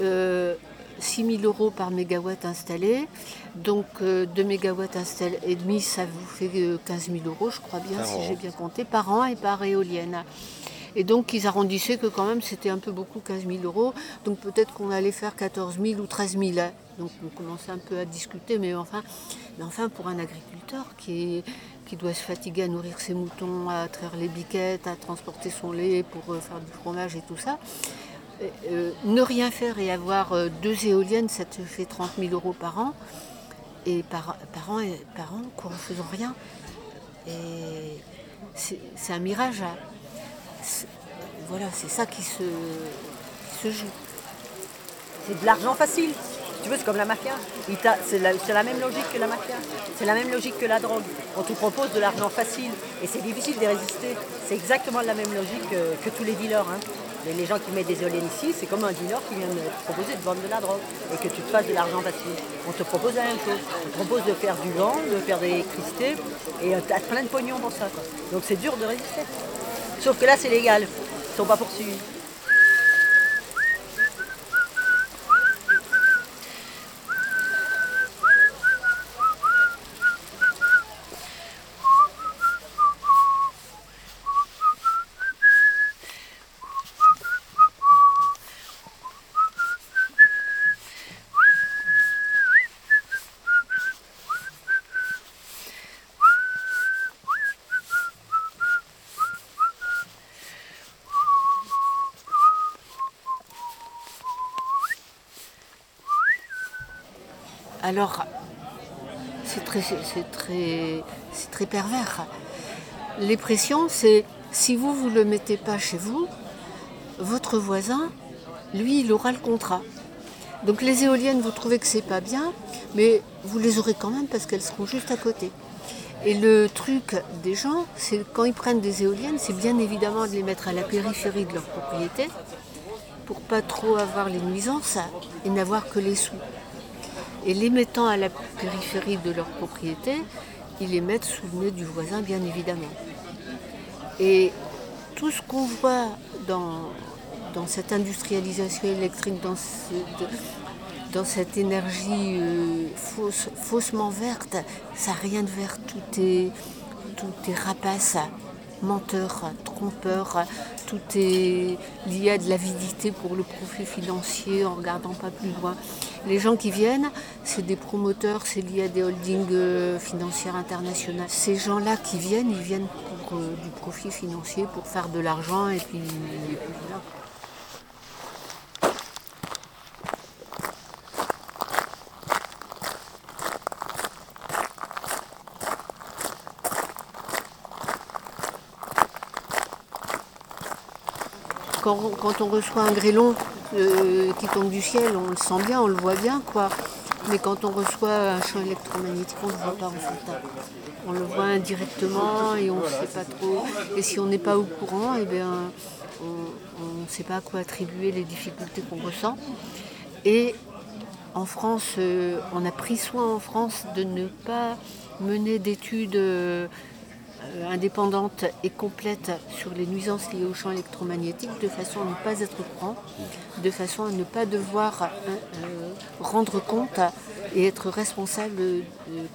euh, 0.01 0.55
6 0.99 1.37
000 1.37 1.43
euros 1.43 1.71
par 1.71 1.91
mégawatt 1.91 2.45
installé. 2.45 3.07
Donc 3.55 3.85
2 3.99 4.03
euh, 4.03 4.43
mégawatts 4.45 4.95
installés 4.95 5.39
et 5.45 5.55
demi, 5.55 5.81
ça 5.81 6.05
vous 6.05 6.25
fait 6.25 6.49
15 6.85 7.09
euh, 7.09 7.19
000 7.19 7.25
euros, 7.25 7.49
je 7.49 7.59
crois 7.59 7.79
bien, 7.79 8.03
si 8.03 8.23
j'ai 8.27 8.35
bien 8.35 8.51
compté, 8.51 8.83
par 8.85 9.11
an 9.11 9.25
et 9.25 9.35
par 9.35 9.63
éolienne. 9.63 10.23
Et 10.95 11.03
donc 11.03 11.33
ils 11.33 11.45
arrondissaient 11.45 11.97
que 11.97 12.07
quand 12.07 12.25
même 12.25 12.41
c'était 12.41 12.69
un 12.69 12.77
peu 12.77 12.91
beaucoup, 12.91 13.19
15 13.19 13.45
000 13.45 13.59
euros. 13.63 13.93
Donc 14.25 14.39
peut-être 14.39 14.73
qu'on 14.73 14.91
allait 14.91 15.11
faire 15.11 15.35
14 15.35 15.77
000 15.81 16.01
ou 16.01 16.07
13 16.07 16.37
000. 16.37 16.51
Donc 16.97 17.11
on 17.23 17.29
commençait 17.29 17.71
un 17.71 17.77
peu 17.77 17.97
à 17.97 18.05
discuter, 18.05 18.59
mais 18.59 18.75
enfin, 18.75 19.03
mais 19.57 19.63
enfin 19.63 19.89
pour 19.89 20.07
un 20.07 20.19
agriculteur 20.19 20.85
qui, 20.97 21.43
qui 21.85 21.95
doit 21.95 22.13
se 22.13 22.21
fatiguer 22.21 22.63
à 22.63 22.67
nourrir 22.67 22.99
ses 22.99 23.13
moutons, 23.13 23.69
à 23.69 23.87
traire 23.87 24.15
les 24.17 24.27
biquettes, 24.27 24.87
à 24.87 24.95
transporter 24.95 25.49
son 25.49 25.71
lait 25.71 26.03
pour 26.03 26.33
euh, 26.33 26.39
faire 26.39 26.59
du 26.59 26.71
fromage 26.71 27.15
et 27.15 27.21
tout 27.27 27.37
ça, 27.37 27.57
euh, 28.41 28.91
ne 29.03 29.21
rien 29.21 29.51
faire 29.51 29.79
et 29.79 29.91
avoir 29.91 30.33
euh, 30.33 30.49
deux 30.61 30.85
éoliennes, 30.85 31.29
ça 31.29 31.45
te 31.45 31.61
fait 31.61 31.85
30 31.85 32.11
000 32.17 32.31
euros 32.33 32.53
par 32.53 32.79
an. 32.79 32.93
Et 33.85 34.03
par, 34.03 34.37
par 34.53 34.69
an, 34.71 34.81
par 35.15 35.33
an 35.33 35.41
quoi, 35.55 35.71
en 35.71 35.73
faisant 35.73 36.05
rien. 36.11 36.35
Et 37.27 37.97
c'est 38.55 39.13
un 39.13 39.19
mirage. 39.19 39.63
Voilà, 41.47 41.65
c'est 41.73 41.89
ça 41.89 42.05
qui 42.05 42.21
se, 42.21 42.43
se 43.61 43.71
joue. 43.71 43.87
C'est 45.27 45.39
de 45.39 45.45
l'argent 45.45 45.73
facile. 45.73 46.11
Tu 46.63 46.69
veux, 46.69 46.77
c'est 46.77 46.85
comme 46.85 46.97
la 46.97 47.05
mafia. 47.05 47.33
C'est 48.05 48.19
la, 48.19 48.63
même 48.63 48.79
logique 48.79 49.11
que 49.13 49.17
la 49.17 49.27
mafia. 49.27 49.55
C'est 49.97 50.05
la 50.05 50.13
même 50.13 50.29
logique 50.29 50.57
que 50.59 50.65
la 50.65 50.79
drogue. 50.79 51.03
On 51.37 51.43
te 51.43 51.53
propose 51.53 51.91
de 51.93 51.99
l'argent 51.99 52.29
facile 52.29 52.71
et 53.01 53.07
c'est 53.07 53.21
difficile 53.21 53.57
de 53.59 53.65
résister. 53.65 54.17
C'est 54.47 54.55
exactement 54.55 55.01
la 55.01 55.13
même 55.13 55.33
logique 55.33 55.69
que, 55.69 56.09
tous 56.09 56.23
les 56.23 56.33
dealers. 56.33 56.67
Hein. 56.67 56.79
Les, 57.37 57.45
gens 57.45 57.59
qui 57.59 57.71
mettent 57.71 57.87
des 57.87 58.01
éoliennes 58.01 58.25
ici, 58.25 58.53
c'est 58.57 58.65
comme 58.65 58.83
un 58.83 58.91
dealer 58.91 59.21
qui 59.29 59.35
vient 59.35 59.47
te 59.47 59.91
proposer 59.91 60.15
de 60.15 60.21
vendre 60.21 60.41
de 60.41 60.49
la 60.49 60.59
drogue 60.59 60.79
et 61.13 61.17
que 61.17 61.33
tu 61.33 61.41
te 61.41 61.49
fasses 61.49 61.67
de 61.67 61.73
l'argent 61.73 62.01
facile. 62.01 62.35
On 62.67 62.71
te 62.71 62.83
propose 62.83 63.15
la 63.15 63.23
même 63.23 63.37
chose. 63.45 63.59
On 63.85 63.89
te 63.89 63.95
propose 63.95 64.25
de 64.25 64.33
faire 64.33 64.55
du 64.57 64.71
vent, 64.71 64.95
de 65.11 65.17
faire 65.17 65.39
des 65.39 65.49
l'électricité 65.49 66.15
et 66.63 66.73
tu 66.87 66.93
as 66.93 66.99
plein 66.99 67.23
de 67.23 67.27
pognon 67.27 67.59
pour 67.59 67.71
ça. 67.71 67.87
Donc 68.31 68.43
c'est 68.47 68.59
dur 68.59 68.75
de 68.77 68.85
résister. 68.85 69.21
Sauf 69.99 70.19
que 70.19 70.25
là, 70.25 70.35
c'est 70.37 70.49
légal. 70.49 70.83
Ils 70.83 71.31
ne 71.31 71.37
sont 71.37 71.45
pas 71.45 71.57
poursuivis. 71.57 71.99
Alors, 107.89 108.23
c'est 109.45 109.63
très, 110.31 111.65
pervers. 111.65 112.27
Les 113.19 113.35
pressions, 113.35 113.87
c'est 113.89 114.25
si 114.51 114.75
vous 114.75 115.09
ne 115.09 115.15
le 115.15 115.25
mettez 115.25 115.57
pas 115.57 115.79
chez 115.79 115.97
vous, 115.97 116.27
votre 117.17 117.57
voisin, 117.57 118.11
lui, 118.75 118.99
il 118.99 119.11
aura 119.11 119.31
le 119.31 119.39
contrat. 119.39 119.81
Donc 120.67 120.83
les 120.83 121.03
éoliennes, 121.03 121.41
vous 121.41 121.49
trouvez 121.49 121.79
que 121.79 121.87
c'est 121.87 122.03
pas 122.03 122.21
bien, 122.21 122.53
mais 122.93 123.23
vous 123.43 123.57
les 123.57 123.79
aurez 123.79 123.95
quand 123.97 124.11
même 124.11 124.27
parce 124.27 124.45
qu'elles 124.45 124.61
seront 124.61 124.85
juste 124.85 125.09
à 125.09 125.17
côté. 125.17 125.51
Et 126.27 126.35
le 126.35 126.69
truc 126.69 127.15
des 127.43 127.55
gens, 127.55 127.87
c'est 127.95 128.23
quand 128.33 128.43
ils 128.43 128.53
prennent 128.53 128.81
des 128.81 129.01
éoliennes, 129.01 129.39
c'est 129.39 129.57
bien 129.57 129.79
évidemment 129.79 130.27
de 130.27 130.33
les 130.33 130.43
mettre 130.43 130.67
à 130.67 130.73
la 130.73 130.83
périphérie 130.83 131.45
de 131.45 131.53
leur 131.55 131.63
propriété 131.63 132.27
pour 133.25 133.41
pas 133.41 133.63
trop 133.63 133.95
avoir 133.95 134.29
les 134.29 134.41
nuisances 134.41 134.99
et 135.43 135.49
n'avoir 135.49 135.89
que 135.89 135.97
les 135.97 136.15
sous. 136.15 136.35
Et 137.45 137.53
les 137.53 137.69
mettant 137.69 138.07
à 138.07 138.17
la 138.17 138.29
périphérie 138.29 139.17
de 139.17 139.31
leur 139.31 139.45
propriété, 139.45 140.15
ils 140.81 140.89
les 140.89 141.01
mettent 141.01 141.25
sous 141.25 141.45
le 141.53 141.65
nez 141.65 141.71
du 141.71 141.85
voisin, 141.85 142.21
bien 142.21 142.41
évidemment. 142.43 142.81
Et 144.19 144.51
tout 145.15 145.31
ce 145.31 145.41
qu'on 145.41 145.65
voit 145.65 146.07
dans, 146.47 146.89
dans 147.53 147.67
cette 147.67 147.91
industrialisation 147.91 148.87
électrique, 148.87 149.35
dans, 149.41 151.25
cette 151.25 151.57
énergie 151.57 152.37
euh, 152.39 152.87
fausse, 152.95 153.49
faussement 153.55 154.09
verte, 154.09 154.57
ça 154.95 155.11
n'a 155.11 155.17
rien 155.17 155.43
de 155.43 155.49
vert, 155.49 155.77
tout 155.87 156.21
est, 156.21 156.51
tout 157.17 157.51
est 157.51 157.55
rapace, 157.55 158.17
menteur, 158.81 159.51
trompeur, 159.63 160.45
tout 160.87 160.99
est 161.15 161.77
lié 162.07 162.31
à 162.31 162.37
de 162.37 162.49
l'avidité 162.49 163.11
pour 163.11 163.35
le 163.35 163.43
profit 163.43 163.85
financier 163.85 164.65
en 164.65 164.75
regardant 164.75 165.13
pas 165.13 165.29
plus 165.31 165.51
loin. 165.61 165.75
Les 166.27 166.39
gens 166.39 166.55
qui 166.55 166.71
viennent, 166.71 167.09
c'est 167.43 167.65
des 167.65 167.75
promoteurs, 167.75 168.45
c'est 168.45 168.61
lié 168.61 168.83
à 168.83 168.87
des 168.87 169.03
holdings 169.03 169.47
euh, 169.51 169.99
financières 169.99 170.55
internationales. 170.55 171.29
Ces 171.29 171.55
gens-là 171.55 171.97
qui 171.97 172.17
viennent, 172.17 172.51
ils 172.51 172.61
viennent 172.61 172.87
pour 173.27 173.37
euh, 173.37 173.55
du 173.63 173.69
profit 173.69 174.11
financier, 174.11 174.65
pour 174.73 174.85
faire 174.85 175.09
de 175.09 175.19
l'argent 175.19 175.69
et 175.69 175.77
puis, 175.77 175.97
et 175.97 176.55
puis 176.55 176.73
voilà. 176.87 177.01
quand, 191.81 192.41
on 192.41 192.47
reçoit 192.47 192.83
un 192.83 192.91
grêlon 192.91 193.35
euh, 193.73 194.31
qui 194.33 194.47
tombe 194.47 194.69
du 194.69 194.81
ciel, 194.81 195.15
on 195.15 195.29
le 195.29 195.35
sent 195.35 195.65
bien, 195.65 195.81
on 195.81 195.87
le 195.87 195.95
voit 195.95 196.15
bien, 196.15 196.41
quoi. 196.45 196.69
Mais 197.29 197.37
quand 197.37 197.63
on 197.65 197.69
reçoit 197.69 198.15
un 198.15 198.41
champ 198.41 198.61
électromagnétique, 198.61 199.37
on 199.43 199.47
ne 199.47 199.51
le 199.51 199.57
voit 199.57 199.77
pas. 199.77 199.91
On 201.07 201.11
le 201.11 201.23
voit 201.23 201.45
indirectement 201.45 202.55
et 202.55 202.69
on 202.69 202.77
ne 202.77 202.87
sait 202.87 203.07
pas 203.13 203.25
trop. 203.25 203.65
Et 203.95 204.01
si 204.01 204.19
on 204.19 204.25
n'est 204.25 204.37
pas 204.37 204.57
au 204.57 204.63
courant, 204.63 205.15
eh 205.19 205.25
bien, 205.25 205.71
on 206.21 207.01
ne 207.01 207.07
sait 207.07 207.23
pas 207.23 207.37
à 207.37 207.41
quoi 207.41 207.59
attribuer 207.59 208.11
les 208.11 208.23
difficultés 208.23 208.81
qu'on 208.89 208.97
ressent. 208.97 209.37
Et 210.25 210.55
en 211.35 211.45
France, 211.45 211.95
euh, 211.97 212.39
on 212.53 212.65
a 212.65 212.71
pris 212.71 212.97
soin 212.97 213.35
en 213.35 213.39
France 213.39 213.85
de 213.95 214.03
ne 214.03 214.27
pas 214.27 214.77
mener 215.19 215.59
d'études 215.59 216.15
euh, 216.15 216.67
indépendante 217.69 218.45
et 218.63 218.69
complète 218.69 219.31
sur 219.49 219.73
les 219.73 219.85
nuisances 219.85 220.31
liées 220.33 220.45
au 220.45 220.53
champ 220.53 220.71
électromagnétique 220.71 221.49
de 221.61 221.67
façon 221.67 222.01
à 222.01 222.05
ne 222.05 222.13
pas 222.23 222.41
être 222.41 222.57
courant, 222.75 222.95
de 223.63 223.71
façon 223.71 224.05
à 224.05 224.11
ne 224.11 224.23
pas 224.23 224.45
devoir 224.45 225.03
euh, 225.03 225.07
euh, 225.63 225.93
rendre 226.19 226.63
compte 226.63 226.99
et 227.55 227.65
être 227.67 227.89
responsable 227.89 228.61